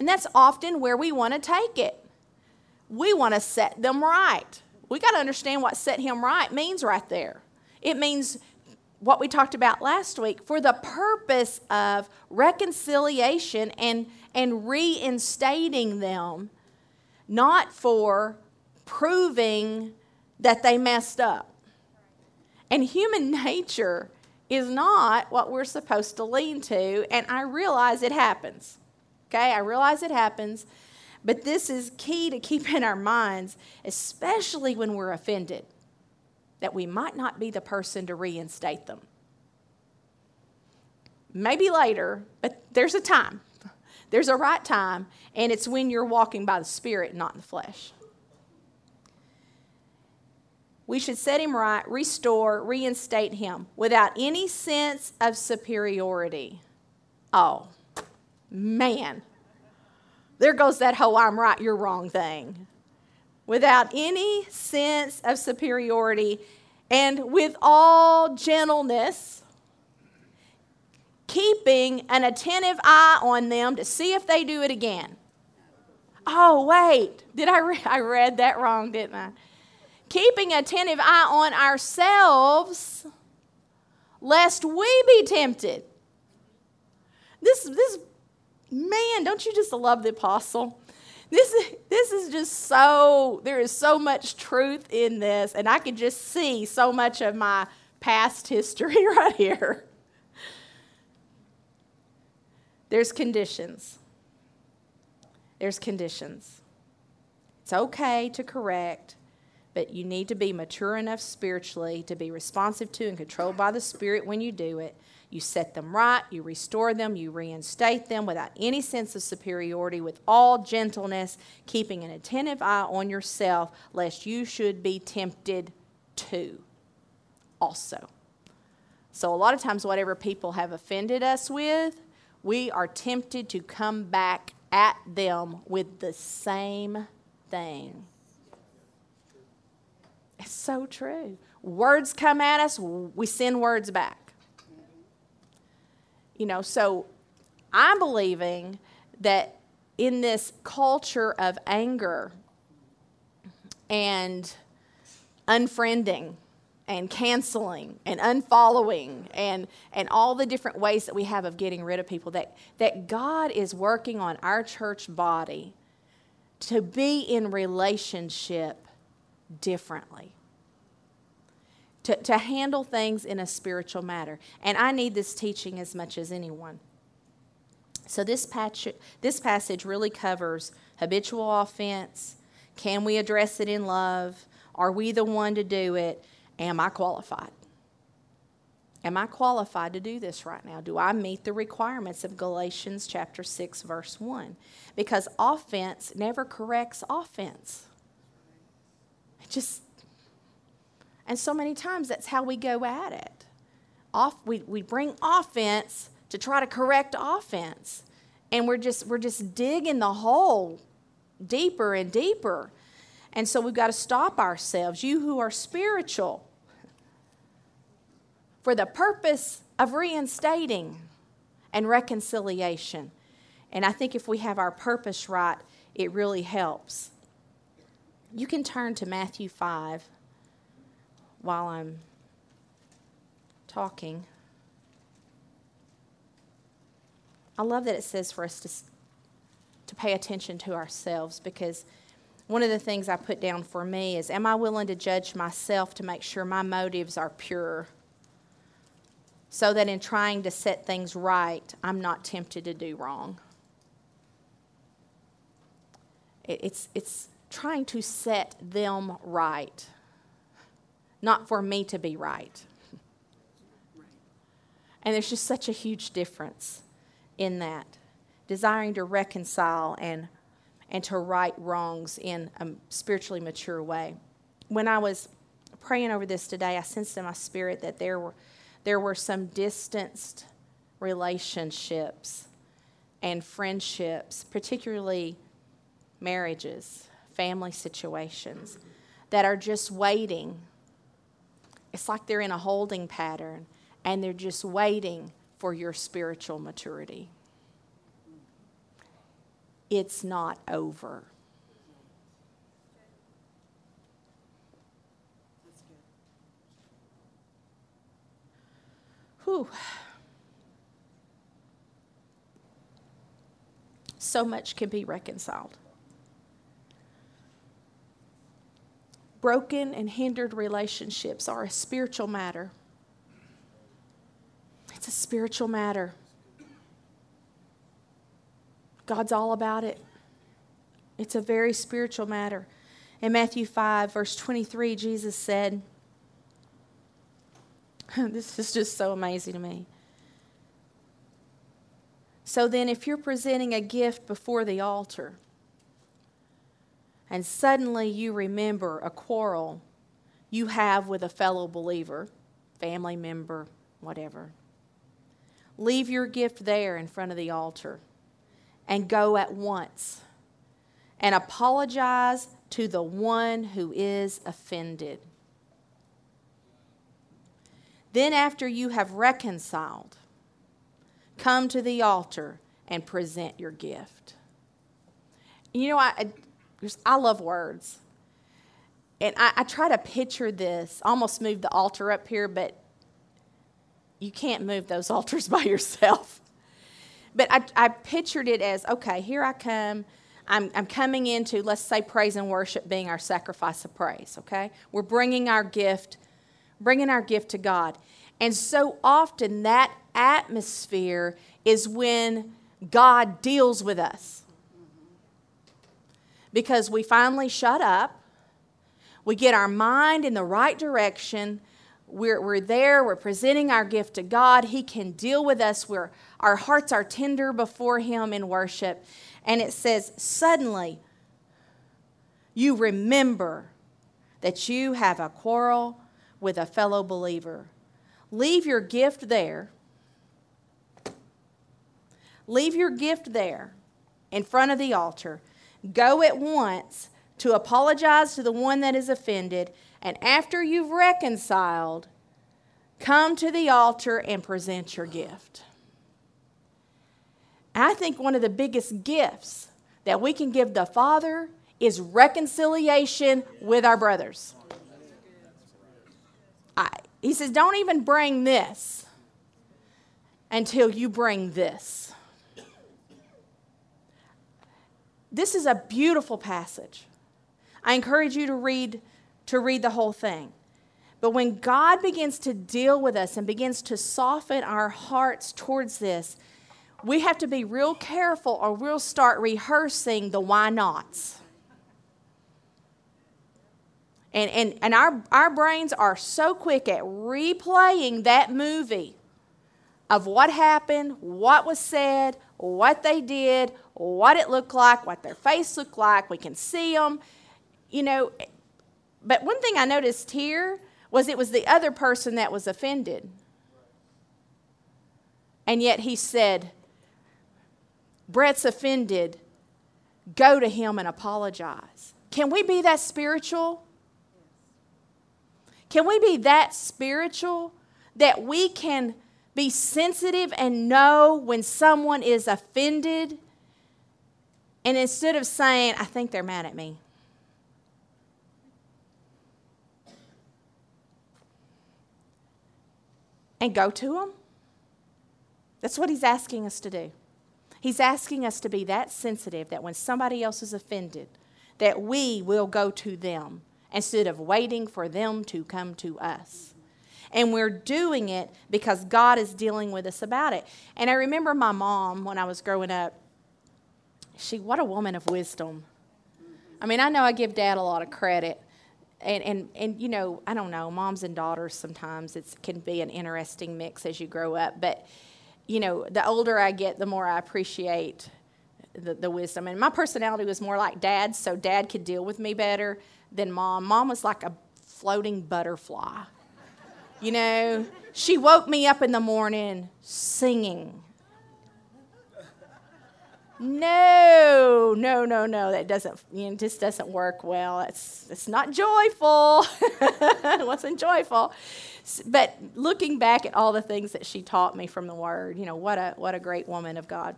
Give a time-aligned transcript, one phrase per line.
[0.00, 2.02] And that's often where we want to take it.
[2.88, 4.62] We want to set them right.
[4.88, 7.42] we got to understand what set him right means right there.
[7.80, 8.38] It means
[8.98, 16.50] what we talked about last week for the purpose of reconciliation and, and reinstating them,
[17.28, 18.36] not for
[18.86, 19.92] proving
[20.40, 21.52] that they messed up.
[22.70, 24.10] And human nature
[24.48, 28.79] is not what we're supposed to lean to, and I realize it happens.
[29.32, 30.66] Okay, I realize it happens,
[31.24, 35.64] but this is key to keep in our minds, especially when we're offended,
[36.58, 38.98] that we might not be the person to reinstate them.
[41.32, 43.40] Maybe later, but there's a time.
[44.10, 45.06] There's a right time,
[45.36, 47.92] and it's when you're walking by the Spirit, not in the flesh.
[50.88, 56.60] We should set him right, restore, reinstate him without any sense of superiority.
[57.32, 57.68] Oh,
[58.50, 59.22] man.
[60.38, 62.66] There goes that whole I'm right, you're wrong thing.
[63.46, 66.38] Without any sense of superiority
[66.90, 69.42] and with all gentleness,
[71.26, 75.16] keeping an attentive eye on them to see if they do it again.
[76.26, 77.24] Oh, wait.
[77.34, 79.30] Did I, re- I read that wrong, didn't I?
[80.10, 83.06] keeping attentive eye on ourselves,
[84.20, 85.84] lest we be tempted.
[87.40, 87.98] This, this
[88.70, 90.80] man, don't you just love the apostle?
[91.30, 91.54] This,
[91.88, 96.28] this is just so, there is so much truth in this, and I can just
[96.28, 97.66] see so much of my
[98.00, 99.84] past history right here.
[102.88, 103.98] There's conditions.
[105.60, 106.62] There's conditions.
[107.62, 109.14] It's okay to correct
[109.74, 113.70] but you need to be mature enough spiritually to be responsive to and controlled by
[113.70, 114.96] the Spirit when you do it.
[115.30, 120.00] You set them right, you restore them, you reinstate them without any sense of superiority,
[120.00, 125.72] with all gentleness, keeping an attentive eye on yourself, lest you should be tempted
[126.16, 126.62] too.
[127.60, 128.08] Also.
[129.12, 132.00] So, a lot of times, whatever people have offended us with,
[132.42, 137.06] we are tempted to come back at them with the same
[137.50, 138.04] thing.
[140.38, 141.38] It's so true.
[141.62, 144.19] Words come at us, we send words back.
[146.40, 147.04] You know, so
[147.70, 148.78] I'm believing
[149.20, 149.56] that
[149.98, 152.32] in this culture of anger
[153.90, 154.50] and
[155.46, 156.36] unfriending
[156.88, 161.84] and canceling and unfollowing and, and all the different ways that we have of getting
[161.84, 165.74] rid of people, that, that God is working on our church body
[166.60, 168.88] to be in relationship
[169.60, 170.32] differently.
[172.04, 174.38] To, to handle things in a spiritual matter.
[174.62, 176.80] And I need this teaching as much as anyone.
[178.06, 178.88] So, this, patch,
[179.20, 182.36] this passage really covers habitual offense.
[182.74, 184.46] Can we address it in love?
[184.74, 186.24] Are we the one to do it?
[186.58, 187.50] Am I qualified?
[189.02, 190.80] Am I qualified to do this right now?
[190.80, 194.56] Do I meet the requirements of Galatians chapter 6 verse 1?
[194.94, 197.86] Because offense never corrects offense.
[199.42, 199.82] It just
[201.30, 203.44] and so many times that's how we go at it.
[204.12, 208.02] Off, we, we bring offense to try to correct offense.
[208.50, 210.80] And we're just, we're just digging the hole
[211.46, 212.72] deeper and deeper.
[213.32, 216.44] And so we've got to stop ourselves, you who are spiritual,
[218.64, 220.96] for the purpose of reinstating
[221.72, 223.12] and reconciliation.
[223.70, 225.58] And I think if we have our purpose right,
[225.94, 227.10] it really helps.
[228.34, 230.08] You can turn to Matthew 5
[231.42, 231.98] while I'm
[233.66, 234.24] talking.
[237.58, 238.68] I love that it says for us to,
[239.86, 241.84] to pay attention to ourselves because
[242.46, 245.34] one of the things I put down for me is Am I willing to judge
[245.34, 247.86] myself to make sure my motives are pure?
[249.50, 253.40] So that in trying to set things right, I'm not tempted to do wrong.
[256.44, 259.86] It's, it's trying to set them right
[261.22, 262.62] not for me to be right.
[265.02, 266.82] And there's just such a huge difference
[267.38, 267.86] in that.
[268.48, 270.28] Desiring to reconcile and,
[270.90, 274.16] and to right wrongs in a spiritually mature way.
[274.68, 275.28] When I was
[275.80, 278.34] praying over this today, I sensed in my spirit that there were,
[278.84, 280.44] there were some distanced
[280.98, 282.48] relationships
[283.22, 285.36] and friendships, particularly
[286.20, 288.78] marriages, family situations,
[289.30, 290.58] that are just waiting
[291.92, 293.66] it's like they're in a holding pattern
[294.04, 297.28] and they're just waiting for your spiritual maturity.
[299.90, 301.24] It's not over.
[309.44, 309.68] Whew.
[314.18, 315.76] So much can be reconciled.
[319.40, 322.70] Broken and hindered relationships are a spiritual matter.
[324.94, 326.12] It's a spiritual matter.
[329.06, 329.98] God's all about it.
[331.16, 332.66] It's a very spiritual matter.
[333.22, 335.82] In Matthew 5, verse 23, Jesus said,
[338.16, 339.86] This is just so amazing to me.
[342.44, 345.34] So then, if you're presenting a gift before the altar,
[347.30, 349.80] and suddenly you remember a quarrel
[350.50, 352.28] you have with a fellow believer,
[352.80, 353.68] family member,
[354.00, 354.50] whatever,
[355.78, 358.00] leave your gift there in front of the altar
[358.88, 360.22] and go at once
[361.20, 365.20] and apologize to the one who is offended.
[368.12, 370.16] Then, after you have reconciled,
[371.38, 372.58] come to the altar
[372.88, 374.34] and present your gift.
[375.72, 376.26] You know, I,
[377.04, 377.98] I love words.
[379.20, 382.74] And I, I try to picture this, almost move the altar up here, but
[384.18, 386.40] you can't move those altars by yourself.
[387.34, 390.04] But I, I pictured it as okay, here I come.
[390.48, 394.72] I'm, I'm coming into, let's say, praise and worship being our sacrifice of praise, okay?
[394.90, 396.16] We're bringing our gift,
[396.80, 397.96] bringing our gift to God.
[398.40, 402.56] And so often that atmosphere is when
[402.90, 404.42] God deals with us.
[406.52, 408.20] Because we finally shut up,
[409.24, 411.60] we get our mind in the right direction,
[412.06, 414.66] we're, we're there, we're presenting our gift to God.
[414.66, 415.88] He can deal with us.
[415.88, 419.04] We're, our hearts are tender before Him in worship.
[419.44, 420.98] And it says, suddenly
[422.54, 423.66] you remember
[424.40, 426.00] that you have a quarrel
[426.40, 427.66] with a fellow believer.
[428.32, 429.70] Leave your gift there.
[432.46, 433.72] Leave your gift there
[434.30, 435.40] in front of the altar.
[435.92, 439.70] Go at once to apologize to the one that is offended
[440.02, 442.08] and after you've reconciled,
[442.98, 445.62] come to the altar and present your gift.
[447.74, 449.68] I think one of the biggest gifts
[450.04, 454.54] that we can give the Father is reconciliation with our brothers.
[456.76, 456.88] I,
[457.22, 459.06] he says, Don't even bring this
[460.50, 462.09] until you bring this.
[465.32, 467.06] This is a beautiful passage.
[467.84, 469.00] I encourage you to read
[469.50, 470.52] to read the whole thing.
[471.20, 475.98] But when God begins to deal with us and begins to soften our hearts towards
[475.98, 476.36] this,
[477.02, 481.38] we have to be real careful or we'll start rehearsing the why nots.
[484.32, 489.16] And, and, and our, our brains are so quick at replaying that movie
[490.08, 495.34] of what happened, what was said, what they did, what it looked like, what their
[495.34, 496.28] face looked like.
[496.28, 497.20] We can see them.
[497.90, 498.32] You know,
[499.24, 503.28] but one thing I noticed here was it was the other person that was offended.
[505.66, 506.70] And yet he said,
[508.28, 509.40] Brett's offended.
[510.36, 512.14] Go to him and apologize.
[512.30, 513.84] Can we be that spiritual?
[515.88, 517.72] Can we be that spiritual
[518.14, 519.14] that we can
[519.54, 523.38] be sensitive and know when someone is offended?
[524.84, 526.96] And instead of saying, I think they're mad at me,
[533.60, 534.32] and go to them?
[535.80, 537.12] That's what he's asking us to do.
[537.80, 541.28] He's asking us to be that sensitive that when somebody else is offended,
[541.78, 546.74] that we will go to them instead of waiting for them to come to us.
[547.32, 550.66] And we're doing it because God is dealing with us about it.
[550.96, 553.14] And I remember my mom when I was growing up,
[554.36, 555.84] she, what a woman of wisdom.
[556.80, 558.60] I mean, I know I give dad a lot of credit,
[559.20, 563.02] and, and, and you know, I don't know, moms and daughters sometimes it can be
[563.02, 564.80] an interesting mix as you grow up.
[564.80, 565.06] But,
[565.66, 568.30] you know, the older I get, the more I appreciate
[568.94, 569.68] the, the wisdom.
[569.68, 572.98] And my personality was more like dad, so dad could deal with me better
[573.30, 573.84] than mom.
[573.84, 574.52] Mom was like a
[574.86, 576.22] floating butterfly.
[577.20, 581.00] You know, she woke me up in the morning singing
[583.60, 587.80] no, no, no, no, that doesn't, you know, just doesn't work well.
[587.80, 589.66] It's, it's not joyful.
[589.82, 591.52] it wasn't joyful.
[592.24, 595.66] But looking back at all the things that she taught me from the Word, you
[595.66, 597.36] know, what a, what a great woman of God.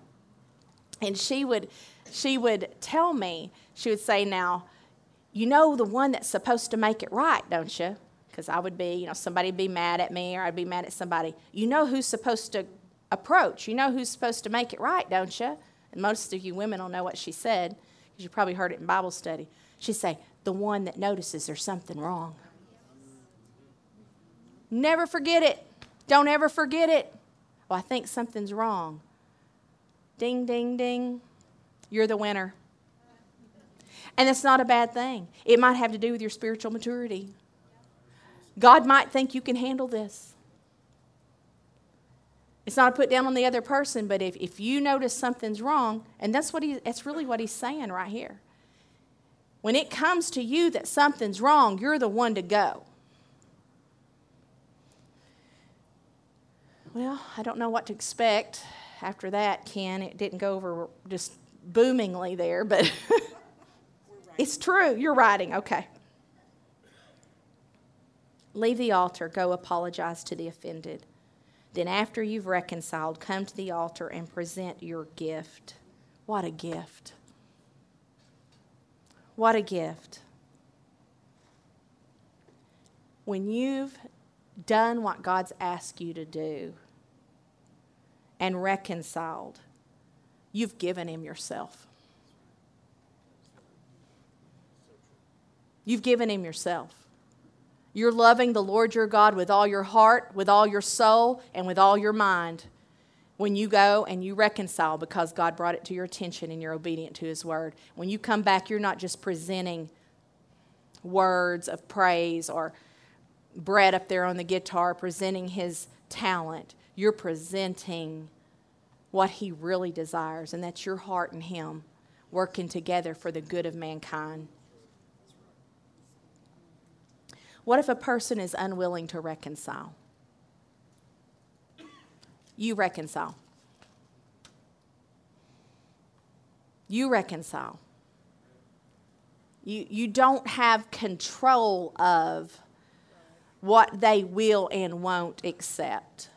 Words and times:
And 1.00 1.18
she 1.18 1.44
would, 1.44 1.68
she 2.12 2.38
would 2.38 2.68
tell 2.80 3.12
me, 3.12 3.50
she 3.74 3.90
would 3.90 4.00
say, 4.00 4.24
now, 4.24 4.66
you 5.32 5.46
know 5.46 5.74
the 5.74 5.84
one 5.84 6.12
that's 6.12 6.28
supposed 6.28 6.70
to 6.70 6.76
make 6.76 7.02
it 7.02 7.10
right, 7.10 7.42
don't 7.50 7.80
you? 7.80 7.96
Because 8.32 8.48
I 8.48 8.58
would 8.58 8.78
be, 8.78 8.94
you 8.94 9.06
know, 9.06 9.12
somebody 9.12 9.48
would 9.48 9.58
be 9.58 9.68
mad 9.68 10.00
at 10.00 10.10
me 10.10 10.36
or 10.36 10.42
I'd 10.42 10.56
be 10.56 10.64
mad 10.64 10.86
at 10.86 10.92
somebody. 10.92 11.34
You 11.52 11.66
know 11.66 11.86
who's 11.86 12.06
supposed 12.06 12.50
to 12.52 12.64
approach. 13.10 13.68
You 13.68 13.74
know 13.74 13.92
who's 13.92 14.08
supposed 14.08 14.42
to 14.44 14.50
make 14.50 14.72
it 14.72 14.80
right, 14.80 15.08
don't 15.08 15.38
you? 15.38 15.58
And 15.92 16.00
most 16.00 16.32
of 16.32 16.40
you 16.40 16.54
women 16.54 16.80
will 16.80 16.88
know 16.88 17.04
what 17.04 17.18
she 17.18 17.30
said 17.30 17.76
because 18.10 18.24
you 18.24 18.30
probably 18.30 18.54
heard 18.54 18.72
it 18.72 18.80
in 18.80 18.86
Bible 18.86 19.10
study. 19.10 19.48
She'd 19.78 19.92
say, 19.92 20.18
the 20.44 20.52
one 20.52 20.84
that 20.84 20.98
notices 20.98 21.46
there's 21.46 21.62
something 21.62 22.00
wrong. 22.00 22.34
Never 24.70 25.06
forget 25.06 25.42
it. 25.42 25.64
Don't 26.06 26.26
ever 26.26 26.48
forget 26.48 26.88
it. 26.88 27.14
Well, 27.68 27.78
I 27.78 27.82
think 27.82 28.08
something's 28.08 28.52
wrong. 28.52 29.02
Ding, 30.18 30.46
ding, 30.46 30.76
ding. 30.78 31.20
You're 31.90 32.06
the 32.06 32.16
winner. 32.16 32.54
And 34.16 34.28
that's 34.28 34.42
not 34.42 34.60
a 34.60 34.64
bad 34.64 34.92
thing. 34.92 35.28
It 35.44 35.58
might 35.58 35.74
have 35.74 35.92
to 35.92 35.98
do 35.98 36.12
with 36.12 36.20
your 36.20 36.30
spiritual 36.30 36.70
maturity. 36.70 37.28
God 38.58 38.86
might 38.86 39.10
think 39.10 39.34
you 39.34 39.40
can 39.40 39.56
handle 39.56 39.88
this. 39.88 40.32
It's 42.64 42.76
not 42.76 42.92
a 42.92 42.96
put 42.96 43.10
down 43.10 43.26
on 43.26 43.34
the 43.34 43.44
other 43.44 43.60
person, 43.60 44.06
but 44.06 44.22
if, 44.22 44.36
if 44.36 44.60
you 44.60 44.80
notice 44.80 45.14
something's 45.14 45.60
wrong, 45.60 46.04
and 46.20 46.34
that's 46.34 46.52
what 46.52 46.62
he 46.62 46.74
that's 46.74 47.04
really 47.04 47.26
what 47.26 47.40
he's 47.40 47.52
saying 47.52 47.90
right 47.90 48.10
here. 48.10 48.40
When 49.62 49.76
it 49.76 49.90
comes 49.90 50.30
to 50.32 50.42
you 50.42 50.70
that 50.70 50.86
something's 50.86 51.40
wrong, 51.40 51.78
you're 51.78 51.98
the 51.98 52.08
one 52.08 52.34
to 52.34 52.42
go. 52.42 52.84
Well, 56.94 57.20
I 57.36 57.42
don't 57.42 57.58
know 57.58 57.70
what 57.70 57.86
to 57.86 57.92
expect 57.92 58.62
after 59.00 59.30
that, 59.30 59.64
Ken. 59.64 60.02
It 60.02 60.16
didn't 60.16 60.38
go 60.38 60.54
over 60.54 60.88
just 61.08 61.32
boomingly 61.64 62.34
there, 62.34 62.64
but 62.64 62.92
it's 64.38 64.56
true. 64.56 64.94
You're 64.96 65.14
writing. 65.14 65.54
Okay. 65.54 65.86
Leave 68.54 68.78
the 68.78 68.92
altar, 68.92 69.28
go 69.28 69.52
apologize 69.52 70.22
to 70.24 70.34
the 70.34 70.48
offended. 70.48 71.06
Then, 71.72 71.88
after 71.88 72.22
you've 72.22 72.46
reconciled, 72.46 73.18
come 73.18 73.46
to 73.46 73.56
the 73.56 73.70
altar 73.70 74.08
and 74.08 74.30
present 74.30 74.82
your 74.82 75.06
gift. 75.16 75.74
What 76.26 76.44
a 76.44 76.50
gift! 76.50 77.14
What 79.36 79.56
a 79.56 79.62
gift. 79.62 80.20
When 83.24 83.48
you've 83.48 83.96
done 84.66 85.02
what 85.02 85.22
God's 85.22 85.52
asked 85.58 86.00
you 86.00 86.12
to 86.12 86.24
do 86.24 86.74
and 88.38 88.62
reconciled, 88.62 89.60
you've 90.52 90.76
given 90.76 91.08
Him 91.08 91.24
yourself. 91.24 91.86
You've 95.84 96.02
given 96.02 96.28
Him 96.28 96.44
yourself. 96.44 97.01
You're 97.92 98.12
loving 98.12 98.52
the 98.52 98.62
Lord 98.62 98.94
your 98.94 99.06
God 99.06 99.34
with 99.34 99.50
all 99.50 99.66
your 99.66 99.82
heart, 99.82 100.30
with 100.34 100.48
all 100.48 100.66
your 100.66 100.80
soul, 100.80 101.42
and 101.54 101.66
with 101.66 101.78
all 101.78 101.98
your 101.98 102.12
mind 102.12 102.64
when 103.36 103.56
you 103.56 103.68
go 103.68 104.04
and 104.08 104.24
you 104.24 104.34
reconcile 104.34 104.98
because 104.98 105.32
God 105.32 105.56
brought 105.56 105.74
it 105.74 105.84
to 105.86 105.94
your 105.94 106.04
attention 106.04 106.50
and 106.50 106.62
you're 106.62 106.72
obedient 106.72 107.16
to 107.16 107.26
His 107.26 107.44
word. 107.44 107.74
When 107.94 108.08
you 108.08 108.18
come 108.18 108.42
back, 108.42 108.70
you're 108.70 108.78
not 108.78 108.98
just 108.98 109.20
presenting 109.20 109.90
words 111.02 111.68
of 111.68 111.88
praise 111.88 112.48
or 112.48 112.72
Brett 113.54 113.94
up 113.94 114.08
there 114.08 114.24
on 114.24 114.36
the 114.36 114.44
guitar 114.44 114.94
presenting 114.94 115.48
his 115.48 115.88
talent. 116.08 116.74
You're 116.94 117.12
presenting 117.12 118.28
what 119.10 119.30
he 119.30 119.52
really 119.52 119.90
desires, 119.90 120.54
and 120.54 120.64
that's 120.64 120.86
your 120.86 120.96
heart 120.96 121.32
and 121.32 121.42
him 121.42 121.84
working 122.30 122.68
together 122.68 123.14
for 123.14 123.30
the 123.30 123.42
good 123.42 123.66
of 123.66 123.74
mankind. 123.74 124.48
What 127.64 127.78
if 127.78 127.88
a 127.88 127.94
person 127.94 128.40
is 128.40 128.56
unwilling 128.58 129.06
to 129.08 129.20
reconcile? 129.20 129.94
You 132.56 132.74
reconcile. 132.74 133.36
You 136.88 137.08
reconcile. 137.08 137.78
You, 139.64 139.86
you 139.88 140.08
don't 140.08 140.46
have 140.46 140.90
control 140.90 141.92
of 141.96 142.60
what 143.60 144.00
they 144.00 144.24
will 144.24 144.68
and 144.72 145.02
won't 145.02 145.44
accept. 145.44 146.28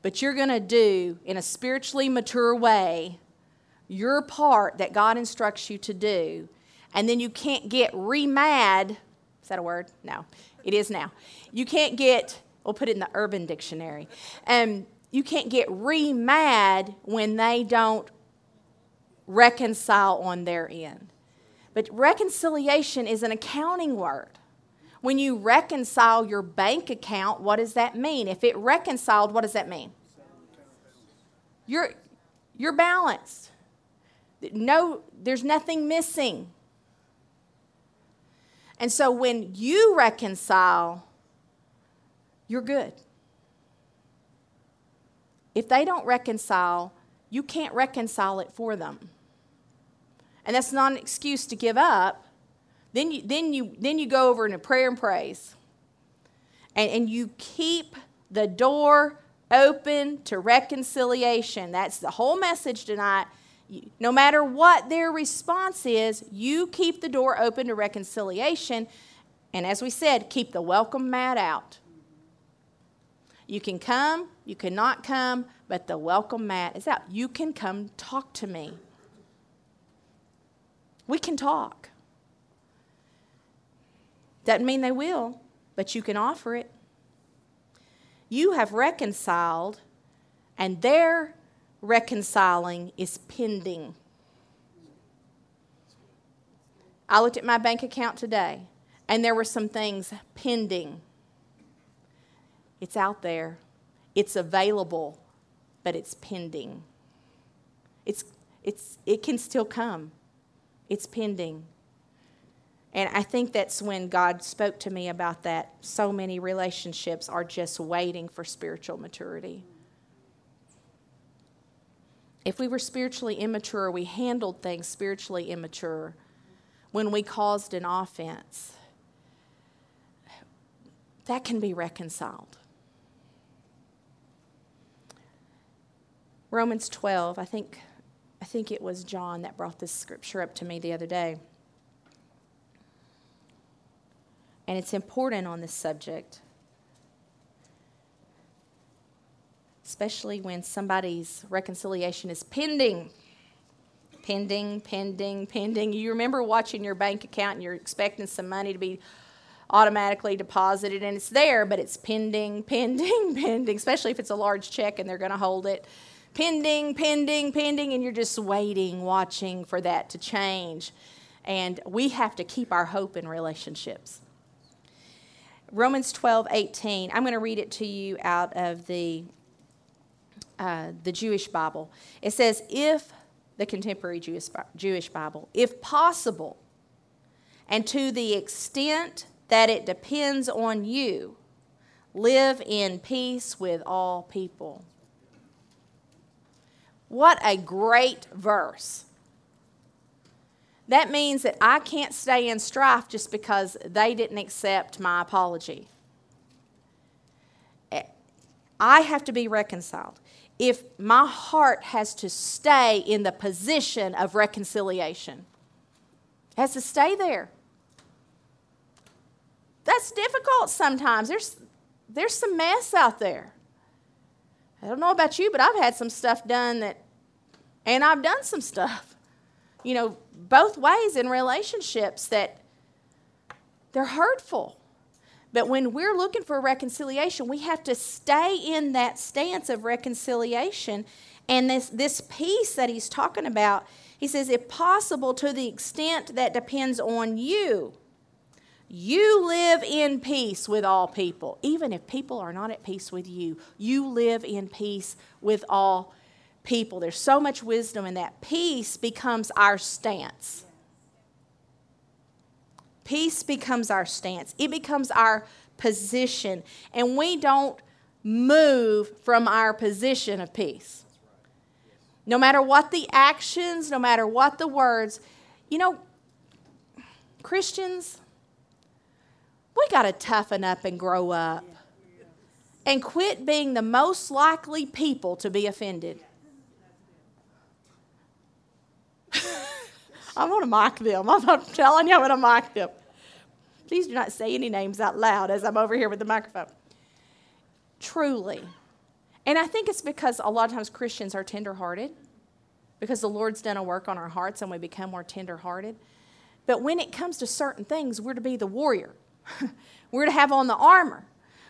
But 0.00 0.22
you're 0.22 0.34
going 0.34 0.48
to 0.48 0.60
do, 0.60 1.18
in 1.24 1.36
a 1.36 1.42
spiritually 1.42 2.08
mature 2.08 2.54
way, 2.54 3.18
your 3.88 4.22
part 4.22 4.78
that 4.78 4.92
God 4.92 5.18
instructs 5.18 5.68
you 5.68 5.78
to 5.78 5.92
do. 5.92 6.48
And 6.94 7.08
then 7.08 7.20
you 7.20 7.28
can't 7.28 7.68
get 7.68 7.90
re 7.92 8.26
mad 8.26 8.98
is 9.42 9.48
that 9.48 9.58
a 9.58 9.62
word? 9.62 9.90
No, 10.04 10.24
it 10.64 10.74
is 10.74 10.90
now. 10.90 11.12
You 11.52 11.64
can't 11.64 11.96
get, 11.96 12.40
we'll 12.64 12.74
put 12.74 12.88
it 12.88 12.92
in 12.92 13.00
the 13.00 13.10
urban 13.14 13.46
dictionary. 13.46 14.08
Um, 14.46 14.86
you 15.10 15.22
can't 15.22 15.48
get 15.48 15.70
re 15.70 16.12
mad 16.12 16.94
when 17.02 17.36
they 17.36 17.64
don't 17.64 18.08
reconcile 19.26 20.18
on 20.18 20.44
their 20.44 20.68
end. 20.70 21.08
But 21.74 21.88
reconciliation 21.90 23.06
is 23.06 23.22
an 23.22 23.32
accounting 23.32 23.96
word. 23.96 24.38
When 25.00 25.18
you 25.18 25.36
reconcile 25.36 26.24
your 26.24 26.42
bank 26.42 26.88
account, 26.90 27.40
what 27.40 27.56
does 27.56 27.74
that 27.74 27.96
mean? 27.96 28.28
If 28.28 28.44
it 28.44 28.56
reconciled, 28.56 29.32
what 29.32 29.40
does 29.40 29.52
that 29.52 29.68
mean? 29.68 29.92
You're, 31.66 31.94
you're 32.56 32.72
balanced. 32.72 33.50
No, 34.52 35.02
there's 35.20 35.42
nothing 35.42 35.88
missing. 35.88 36.50
And 38.82 38.90
so 38.90 39.12
when 39.12 39.54
you 39.54 39.94
reconcile, 39.96 41.06
you're 42.48 42.60
good. 42.60 42.92
If 45.54 45.68
they 45.68 45.84
don't 45.84 46.04
reconcile, 46.04 46.92
you 47.30 47.44
can't 47.44 47.72
reconcile 47.74 48.40
it 48.40 48.50
for 48.52 48.74
them. 48.74 48.98
And 50.44 50.56
that's 50.56 50.72
not 50.72 50.90
an 50.90 50.98
excuse 50.98 51.46
to 51.46 51.54
give 51.54 51.78
up. 51.78 52.26
Then 52.92 53.12
you, 53.12 53.22
then 53.24 53.54
you, 53.54 53.72
then 53.78 54.00
you 54.00 54.06
go 54.06 54.28
over 54.28 54.46
in 54.46 54.52
a 54.52 54.58
prayer 54.58 54.88
and 54.88 54.98
praise. 54.98 55.54
And, 56.74 56.90
and 56.90 57.08
you 57.08 57.30
keep 57.38 57.94
the 58.32 58.48
door 58.48 59.20
open 59.52 60.22
to 60.24 60.40
reconciliation. 60.40 61.70
That's 61.70 61.98
the 61.98 62.10
whole 62.10 62.36
message 62.36 62.84
tonight 62.86 63.26
no 63.98 64.12
matter 64.12 64.44
what 64.44 64.88
their 64.88 65.10
response 65.10 65.86
is, 65.86 66.24
you 66.30 66.66
keep 66.66 67.00
the 67.00 67.08
door 67.08 67.40
open 67.40 67.68
to 67.68 67.74
reconciliation. 67.74 68.86
And 69.52 69.66
as 69.66 69.80
we 69.80 69.90
said, 69.90 70.28
keep 70.28 70.52
the 70.52 70.60
welcome 70.60 71.08
mat 71.10 71.38
out. 71.38 71.78
You 73.46 73.60
can 73.60 73.78
come, 73.78 74.28
you 74.44 74.56
cannot 74.56 75.04
come, 75.04 75.46
but 75.68 75.86
the 75.86 75.98
welcome 75.98 76.46
mat 76.46 76.76
is 76.76 76.86
out. 76.86 77.02
You 77.10 77.28
can 77.28 77.52
come 77.52 77.90
talk 77.96 78.32
to 78.34 78.46
me. 78.46 78.74
We 81.06 81.18
can 81.18 81.36
talk. 81.36 81.90
Doesn't 84.44 84.66
mean 84.66 84.80
they 84.80 84.92
will, 84.92 85.40
but 85.76 85.94
you 85.94 86.02
can 86.02 86.16
offer 86.16 86.56
it. 86.56 86.70
You 88.28 88.52
have 88.52 88.72
reconciled, 88.72 89.80
and 90.56 90.80
their 90.80 91.34
reconciling 91.82 92.92
is 92.96 93.18
pending. 93.18 93.94
I 97.08 97.20
looked 97.20 97.36
at 97.36 97.44
my 97.44 97.58
bank 97.58 97.82
account 97.82 98.16
today 98.16 98.62
and 99.08 99.24
there 99.24 99.34
were 99.34 99.44
some 99.44 99.68
things 99.68 100.14
pending. 100.34 101.00
It's 102.80 102.96
out 102.96 103.20
there, 103.20 103.58
it's 104.14 104.36
available, 104.36 105.18
but 105.82 105.94
it's 105.94 106.14
pending. 106.14 106.84
It's, 108.06 108.24
it's, 108.62 108.98
it 109.04 109.22
can 109.22 109.36
still 109.36 109.64
come, 109.64 110.12
it's 110.88 111.06
pending. 111.06 111.64
And 112.94 113.08
I 113.14 113.22
think 113.22 113.52
that's 113.52 113.80
when 113.80 114.08
God 114.08 114.44
spoke 114.44 114.78
to 114.80 114.90
me 114.90 115.08
about 115.08 115.44
that. 115.44 115.72
So 115.80 116.12
many 116.12 116.38
relationships 116.38 117.28
are 117.28 117.42
just 117.42 117.80
waiting 117.80 118.28
for 118.28 118.44
spiritual 118.44 118.98
maturity 118.98 119.64
if 122.44 122.58
we 122.58 122.68
were 122.68 122.78
spiritually 122.78 123.36
immature, 123.36 123.90
we 123.90 124.04
handled 124.04 124.62
things 124.62 124.88
spiritually 124.88 125.50
immature 125.50 126.14
when 126.90 127.10
we 127.10 127.22
caused 127.22 127.72
an 127.72 127.84
offense, 127.84 128.72
that 131.24 131.44
can 131.44 131.60
be 131.60 131.72
reconciled. 131.72 132.58
Romans 136.50 136.88
12, 136.90 137.38
I 137.38 137.46
think, 137.46 137.80
I 138.42 138.44
think 138.44 138.70
it 138.70 138.82
was 138.82 139.04
John 139.04 139.40
that 139.42 139.56
brought 139.56 139.78
this 139.78 139.90
scripture 139.90 140.42
up 140.42 140.54
to 140.56 140.66
me 140.66 140.78
the 140.78 140.92
other 140.92 141.06
day. 141.06 141.38
And 144.68 144.76
it's 144.76 144.92
important 144.92 145.46
on 145.46 145.60
this 145.60 145.72
subject. 145.72 146.40
Especially 149.92 150.40
when 150.40 150.62
somebody's 150.62 151.44
reconciliation 151.50 152.30
is 152.30 152.42
pending. 152.42 153.10
Pending, 154.22 154.80
pending, 154.80 155.46
pending. 155.46 155.92
You 155.92 156.08
remember 156.08 156.42
watching 156.42 156.82
your 156.82 156.94
bank 156.94 157.24
account 157.24 157.56
and 157.56 157.62
you're 157.62 157.74
expecting 157.74 158.26
some 158.26 158.48
money 158.48 158.72
to 158.72 158.78
be 158.78 159.00
automatically 159.68 160.34
deposited 160.34 161.02
and 161.02 161.18
it's 161.18 161.28
there, 161.28 161.66
but 161.66 161.78
it's 161.78 161.98
pending, 161.98 162.62
pending, 162.74 163.34
pending, 163.34 163.76
especially 163.76 164.10
if 164.10 164.18
it's 164.18 164.30
a 164.30 164.34
large 164.34 164.70
check 164.70 164.98
and 164.98 165.06
they're 165.06 165.18
going 165.18 165.30
to 165.30 165.36
hold 165.36 165.66
it. 165.66 165.86
Pending, 166.32 166.94
pending, 166.94 167.52
pending, 167.52 167.92
and 167.92 168.02
you're 168.02 168.12
just 168.12 168.38
waiting, 168.38 169.02
watching 169.02 169.62
for 169.62 169.78
that 169.82 170.08
to 170.08 170.16
change. 170.16 170.92
And 171.44 171.80
we 171.84 172.08
have 172.08 172.34
to 172.36 172.44
keep 172.44 172.72
our 172.72 172.86
hope 172.86 173.14
in 173.14 173.28
relationships. 173.28 174.22
Romans 175.70 176.12
12, 176.12 176.46
18. 176.50 177.10
I'm 177.12 177.24
going 177.24 177.34
to 177.34 177.38
read 177.38 177.58
it 177.58 177.70
to 177.72 177.86
you 177.86 178.16
out 178.22 178.56
of 178.56 178.86
the, 178.86 179.24
uh, 180.58 180.92
the 181.02 181.12
Jewish 181.12 181.48
Bible. 181.48 181.90
It 182.20 182.32
says, 182.32 182.62
if, 182.68 183.12
the 183.56 183.66
contemporary 183.66 184.20
Jewish, 184.20 184.48
Jewish 184.76 185.08
Bible, 185.08 185.48
if 185.54 185.80
possible, 185.80 186.56
and 187.68 187.86
to 187.86 188.10
the 188.10 188.34
extent 188.34 189.26
that 189.48 189.70
it 189.70 189.86
depends 189.86 190.48
on 190.48 190.84
you, 190.84 191.36
live 192.14 192.62
in 192.66 192.98
peace 192.98 193.58
with 193.58 193.82
all 193.86 194.22
people. 194.22 194.84
What 197.08 197.38
a 197.44 197.56
great 197.56 198.26
verse. 198.34 199.04
That 200.88 201.10
means 201.10 201.42
that 201.42 201.56
I 201.60 201.78
can't 201.78 202.12
stay 202.12 202.48
in 202.48 202.58
strife 202.58 203.08
just 203.08 203.30
because 203.30 203.76
they 203.84 204.14
didn't 204.14 204.38
accept 204.38 205.00
my 205.00 205.22
apology. 205.22 205.88
I 208.82 209.02
have 209.02 209.22
to 209.24 209.32
be 209.32 209.46
reconciled. 209.46 210.18
If 210.62 210.84
my 210.96 211.26
heart 211.26 211.82
has 211.82 212.14
to 212.14 212.30
stay 212.30 212.98
in 212.98 213.24
the 213.24 213.32
position 213.32 214.14
of 214.14 214.36
reconciliation, 214.36 215.44
it 216.52 216.60
has 216.60 216.74
to 216.74 216.80
stay 216.80 217.16
there. 217.16 217.50
That's 219.82 220.12
difficult 220.12 220.70
sometimes. 220.70 221.28
There's, 221.28 221.56
there's 222.08 222.34
some 222.34 222.56
mess 222.56 222.94
out 222.94 223.18
there. 223.18 223.54
I 224.80 224.86
don't 224.86 225.00
know 225.00 225.10
about 225.10 225.36
you, 225.36 225.50
but 225.50 225.60
I've 225.60 225.74
had 225.74 225.96
some 225.96 226.08
stuff 226.08 226.46
done 226.46 226.78
that, 226.78 227.02
and 227.84 228.04
I've 228.04 228.22
done 228.22 228.44
some 228.44 228.60
stuff, 228.60 229.16
you 229.82 229.94
know, 229.94 230.16
both 230.32 230.78
ways 230.78 231.16
in 231.16 231.28
relationships 231.28 232.28
that 232.28 232.58
they're 233.90 234.04
hurtful. 234.04 234.76
But 235.52 235.68
when 235.68 235.92
we're 235.92 236.16
looking 236.16 236.42
for 236.42 236.60
reconciliation, 236.60 237.46
we 237.46 237.58
have 237.58 237.84
to 237.84 237.94
stay 237.94 238.56
in 238.56 238.92
that 238.92 239.18
stance 239.18 239.68
of 239.68 239.84
reconciliation. 239.84 241.04
And 241.48 241.68
this, 241.68 241.88
this 241.88 242.22
peace 242.30 242.74
that 242.74 242.88
he's 242.88 243.08
talking 243.08 243.46
about, 243.46 243.86
he 244.18 244.26
says, 244.26 244.48
if 244.48 244.68
possible, 244.68 245.34
to 245.34 245.52
the 245.52 245.68
extent 245.68 246.34
that 246.36 246.54
depends 246.54 246.98
on 246.98 247.36
you, 247.36 247.92
you 248.88 249.46
live 249.46 249.82
in 249.82 250.20
peace 250.20 250.68
with 250.68 250.84
all 250.84 251.08
people. 251.08 251.58
Even 251.62 251.92
if 251.92 252.06
people 252.06 252.38
are 252.38 252.52
not 252.52 252.70
at 252.70 252.82
peace 252.82 253.10
with 253.10 253.26
you, 253.26 253.58
you 253.78 254.06
live 254.06 254.44
in 254.44 254.68
peace 254.68 255.16
with 255.40 255.64
all 255.68 256.14
people. 256.62 257.00
There's 257.00 257.18
so 257.18 257.40
much 257.40 257.62
wisdom 257.62 258.04
in 258.06 258.14
that. 258.14 258.40
Peace 258.40 258.96
becomes 258.96 259.50
our 259.56 259.78
stance. 259.78 260.64
Peace 263.04 263.42
becomes 263.42 263.90
our 263.90 264.06
stance, 264.06 264.54
it 264.58 264.70
becomes 264.70 265.10
our 265.10 265.44
position. 265.76 266.62
And 266.92 267.16
we 267.16 267.36
don't 267.36 267.78
move 268.22 269.16
from 269.18 269.48
our 269.48 269.74
position 269.74 270.40
of 270.40 270.52
peace. 270.52 271.04
No 272.24 272.38
matter 272.38 272.62
what 272.62 272.92
the 272.92 273.08
actions, 273.10 273.90
no 273.90 273.98
matter 273.98 274.26
what 274.26 274.58
the 274.58 274.68
words, 274.68 275.18
you 275.68 275.78
know, 275.78 275.98
Christians, 277.42 278.20
we 279.76 279.86
got 279.90 280.02
to 280.02 280.12
toughen 280.12 280.62
up 280.62 280.84
and 280.84 281.00
grow 281.00 281.30
up 281.30 281.64
and 282.86 283.02
quit 283.02 283.44
being 283.44 283.74
the 283.74 283.82
most 283.82 284.30
likely 284.30 284.86
people 284.86 285.34
to 285.36 285.50
be 285.50 285.66
offended. 285.66 286.20
I'm 290.36 290.48
going 290.48 290.62
to 290.62 290.66
mock 290.66 290.98
them. 290.98 291.28
I'm 291.30 291.64
telling 291.66 292.08
you, 292.08 292.14
I'm 292.14 292.20
going 292.20 292.30
to 292.30 292.36
mock 292.36 292.74
them. 292.74 292.88
Please 293.88 294.06
do 294.06 294.14
not 294.14 294.32
say 294.32 294.54
any 294.54 294.68
names 294.68 295.00
out 295.00 295.18
loud 295.18 295.50
as 295.50 295.64
I'm 295.64 295.76
over 295.76 295.94
here 295.94 296.08
with 296.08 296.18
the 296.18 296.24
microphone. 296.24 296.66
Truly. 298.00 298.62
And 299.44 299.58
I 299.58 299.66
think 299.66 299.88
it's 299.88 300.02
because 300.02 300.40
a 300.42 300.50
lot 300.50 300.70
of 300.70 300.74
times 300.74 300.88
Christians 300.88 301.34
are 301.34 301.44
tenderhearted 301.44 302.12
because 303.00 303.20
the 303.20 303.28
Lord's 303.28 303.60
done 303.60 303.76
a 303.76 303.82
work 303.82 304.08
on 304.08 304.16
our 304.16 304.28
hearts 304.28 304.62
and 304.62 304.70
we 304.70 304.78
become 304.78 305.10
more 305.10 305.24
tenderhearted. 305.24 305.96
But 306.66 306.82
when 306.82 307.00
it 307.00 307.10
comes 307.12 307.38
to 307.38 307.46
certain 307.46 307.84
things, 307.84 308.20
we're 308.20 308.34
to 308.34 308.40
be 308.40 308.56
the 308.56 308.66
warrior. 308.66 309.14
we're 310.12 310.26
to 310.26 310.32
have 310.32 310.52
on 310.52 310.68
the 310.68 310.76
armor. 310.76 311.24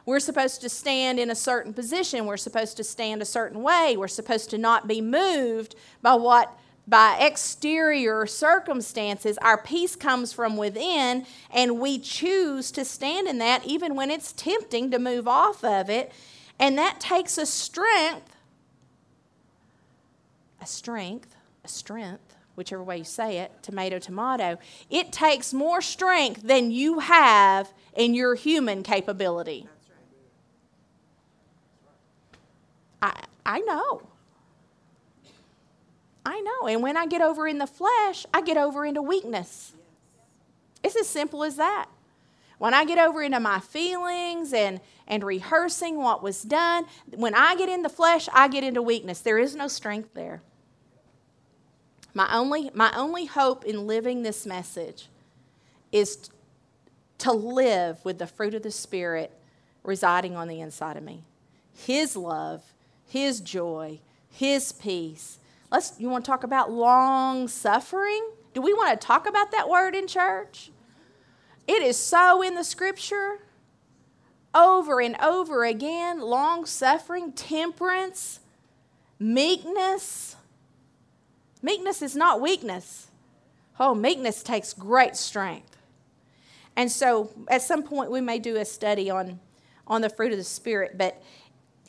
We're 0.04 0.20
supposed 0.20 0.60
to 0.62 0.68
stand 0.68 1.18
in 1.18 1.30
a 1.30 1.34
certain 1.34 1.72
position. 1.72 2.26
We're 2.26 2.36
supposed 2.36 2.76
to 2.76 2.84
stand 2.84 3.22
a 3.22 3.24
certain 3.24 3.62
way. 3.62 3.96
We're 3.96 4.08
supposed 4.08 4.50
to 4.50 4.58
not 4.58 4.88
be 4.88 5.00
moved 5.00 5.76
by 6.02 6.14
what 6.14 6.58
by 6.86 7.16
exterior 7.20 8.26
circumstances, 8.26 9.38
our 9.38 9.56
peace 9.56 9.94
comes 9.94 10.32
from 10.32 10.56
within, 10.56 11.26
and 11.52 11.78
we 11.78 11.98
choose 11.98 12.70
to 12.72 12.84
stand 12.84 13.28
in 13.28 13.38
that 13.38 13.64
even 13.64 13.94
when 13.94 14.10
it's 14.10 14.32
tempting 14.32 14.90
to 14.90 14.98
move 14.98 15.28
off 15.28 15.62
of 15.64 15.88
it. 15.88 16.12
And 16.58 16.76
that 16.78 17.00
takes 17.00 17.38
a 17.38 17.46
strength, 17.46 18.34
a 20.60 20.66
strength, 20.66 21.34
a 21.64 21.68
strength, 21.68 22.34
whichever 22.56 22.82
way 22.82 22.98
you 22.98 23.04
say 23.04 23.38
it, 23.38 23.52
tomato, 23.62 23.98
tomato. 23.98 24.58
It 24.90 25.12
takes 25.12 25.54
more 25.54 25.80
strength 25.80 26.42
than 26.42 26.70
you 26.70 26.98
have 26.98 27.72
in 27.94 28.14
your 28.14 28.34
human 28.34 28.82
capability. 28.82 29.68
I, 33.00 33.24
I 33.46 33.60
know. 33.60 34.02
I 36.24 36.40
know. 36.40 36.68
And 36.68 36.82
when 36.82 36.96
I 36.96 37.06
get 37.06 37.20
over 37.20 37.48
in 37.48 37.58
the 37.58 37.66
flesh, 37.66 38.26
I 38.32 38.42
get 38.42 38.56
over 38.56 38.86
into 38.86 39.02
weakness. 39.02 39.72
It's 40.82 40.96
as 40.96 41.08
simple 41.08 41.44
as 41.44 41.56
that. 41.56 41.86
When 42.58 42.74
I 42.74 42.84
get 42.84 42.98
over 42.98 43.22
into 43.22 43.40
my 43.40 43.58
feelings 43.58 44.52
and, 44.52 44.80
and 45.08 45.24
rehearsing 45.24 45.96
what 45.96 46.22
was 46.22 46.42
done, 46.42 46.86
when 47.12 47.34
I 47.34 47.56
get 47.56 47.68
in 47.68 47.82
the 47.82 47.88
flesh, 47.88 48.28
I 48.32 48.46
get 48.46 48.62
into 48.62 48.82
weakness. 48.82 49.20
There 49.20 49.38
is 49.38 49.56
no 49.56 49.66
strength 49.66 50.14
there. 50.14 50.42
My 52.14 52.32
only, 52.32 52.70
my 52.74 52.92
only 52.94 53.24
hope 53.24 53.64
in 53.64 53.86
living 53.86 54.22
this 54.22 54.46
message 54.46 55.08
is 55.90 56.30
to 57.18 57.32
live 57.32 58.04
with 58.04 58.18
the 58.18 58.26
fruit 58.26 58.54
of 58.54 58.62
the 58.62 58.70
Spirit 58.70 59.32
residing 59.82 60.36
on 60.36 60.48
the 60.48 60.60
inside 60.60 60.96
of 60.96 61.02
me. 61.02 61.24
His 61.74 62.16
love, 62.16 62.62
His 63.06 63.40
joy, 63.40 64.00
His 64.30 64.72
peace, 64.72 65.38
Let's, 65.72 65.94
you 65.98 66.10
want 66.10 66.22
to 66.26 66.30
talk 66.30 66.44
about 66.44 66.70
long 66.70 67.48
suffering? 67.48 68.28
Do 68.52 68.60
we 68.60 68.74
want 68.74 69.00
to 69.00 69.06
talk 69.06 69.26
about 69.26 69.52
that 69.52 69.70
word 69.70 69.94
in 69.94 70.06
church? 70.06 70.70
It 71.66 71.82
is 71.82 71.96
so 71.96 72.42
in 72.42 72.54
the 72.54 72.62
scripture 72.62 73.38
over 74.54 75.00
and 75.00 75.16
over 75.22 75.64
again 75.64 76.20
long 76.20 76.66
suffering, 76.66 77.32
temperance, 77.32 78.40
meekness. 79.18 80.36
Meekness 81.62 82.02
is 82.02 82.14
not 82.14 82.42
weakness. 82.42 83.06
Oh, 83.80 83.94
meekness 83.94 84.42
takes 84.42 84.74
great 84.74 85.16
strength. 85.16 85.78
And 86.76 86.92
so 86.92 87.30
at 87.48 87.62
some 87.62 87.82
point 87.82 88.10
we 88.10 88.20
may 88.20 88.38
do 88.38 88.56
a 88.56 88.66
study 88.66 89.08
on, 89.08 89.40
on 89.86 90.02
the 90.02 90.10
fruit 90.10 90.32
of 90.32 90.38
the 90.38 90.44
Spirit, 90.44 90.98
but 90.98 91.22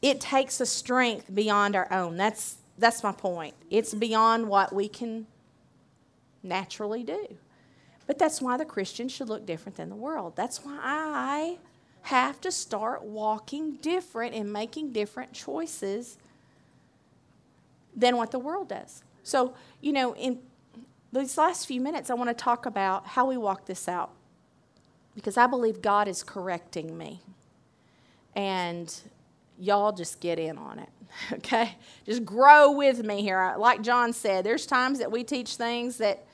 it 0.02 0.22
takes 0.22 0.62
a 0.62 0.66
strength 0.66 1.34
beyond 1.34 1.76
our 1.76 1.92
own. 1.92 2.16
That's, 2.16 2.60
that's 2.78 3.04
my 3.04 3.12
point. 3.12 3.56
It's 3.70 3.94
beyond 3.94 4.48
what 4.48 4.74
we 4.74 4.88
can 4.88 5.28
naturally 6.42 7.04
do. 7.04 7.38
But 8.06 8.20
that's 8.20 8.42
why 8.42 8.58
the 8.58 8.66
Christian 8.66 9.08
should 9.08 9.30
look 9.30 9.46
different 9.46 9.78
than 9.78 9.90
the 9.90 9.96
world. 9.96 10.36
That's 10.36 10.64
why 10.64 10.78
I 10.82 11.58
have 12.04 12.42
to 12.42 12.52
start 12.52 13.04
walking 13.04 13.78
different 13.78 14.36
and 14.36 14.52
making 14.52 14.92
different 14.92 15.32
choices 15.34 16.18
than 17.96 18.18
what 18.18 18.32
the 18.32 18.40
world 18.40 18.70
does. 18.70 19.04
So, 19.24 19.54
you 19.80 19.94
know, 19.94 20.14
in 20.16 20.40
these 21.14 21.38
last 21.38 21.66
few 21.66 21.80
minutes, 21.80 22.10
I 22.10 22.16
want 22.16 22.30
to 22.30 22.34
talk 22.34 22.66
about 22.66 23.08
how 23.08 23.26
we 23.26 23.38
walk 23.38 23.66
this 23.68 23.88
out 23.88 24.12
because 25.16 25.38
I 25.38 25.48
believe 25.48 25.82
God 25.82 26.08
is 26.08 26.24
correcting 26.24 26.98
me. 26.98 27.22
And 28.36 28.94
y'all 29.60 29.92
just 29.92 30.20
get 30.20 30.40
in 30.40 30.58
on 30.58 30.80
it. 30.80 30.90
Okay? 31.34 31.76
Just 32.06 32.26
grow 32.26 32.72
with 32.72 33.04
me 33.04 33.22
here. 33.22 33.56
Like 33.58 33.82
John 33.82 34.14
said, 34.14 34.44
there's 34.44 34.66
times 34.66 35.00
that 35.00 35.12
we 35.12 35.24
teach 35.24 35.56
things 35.56 35.98
that, 35.98 36.26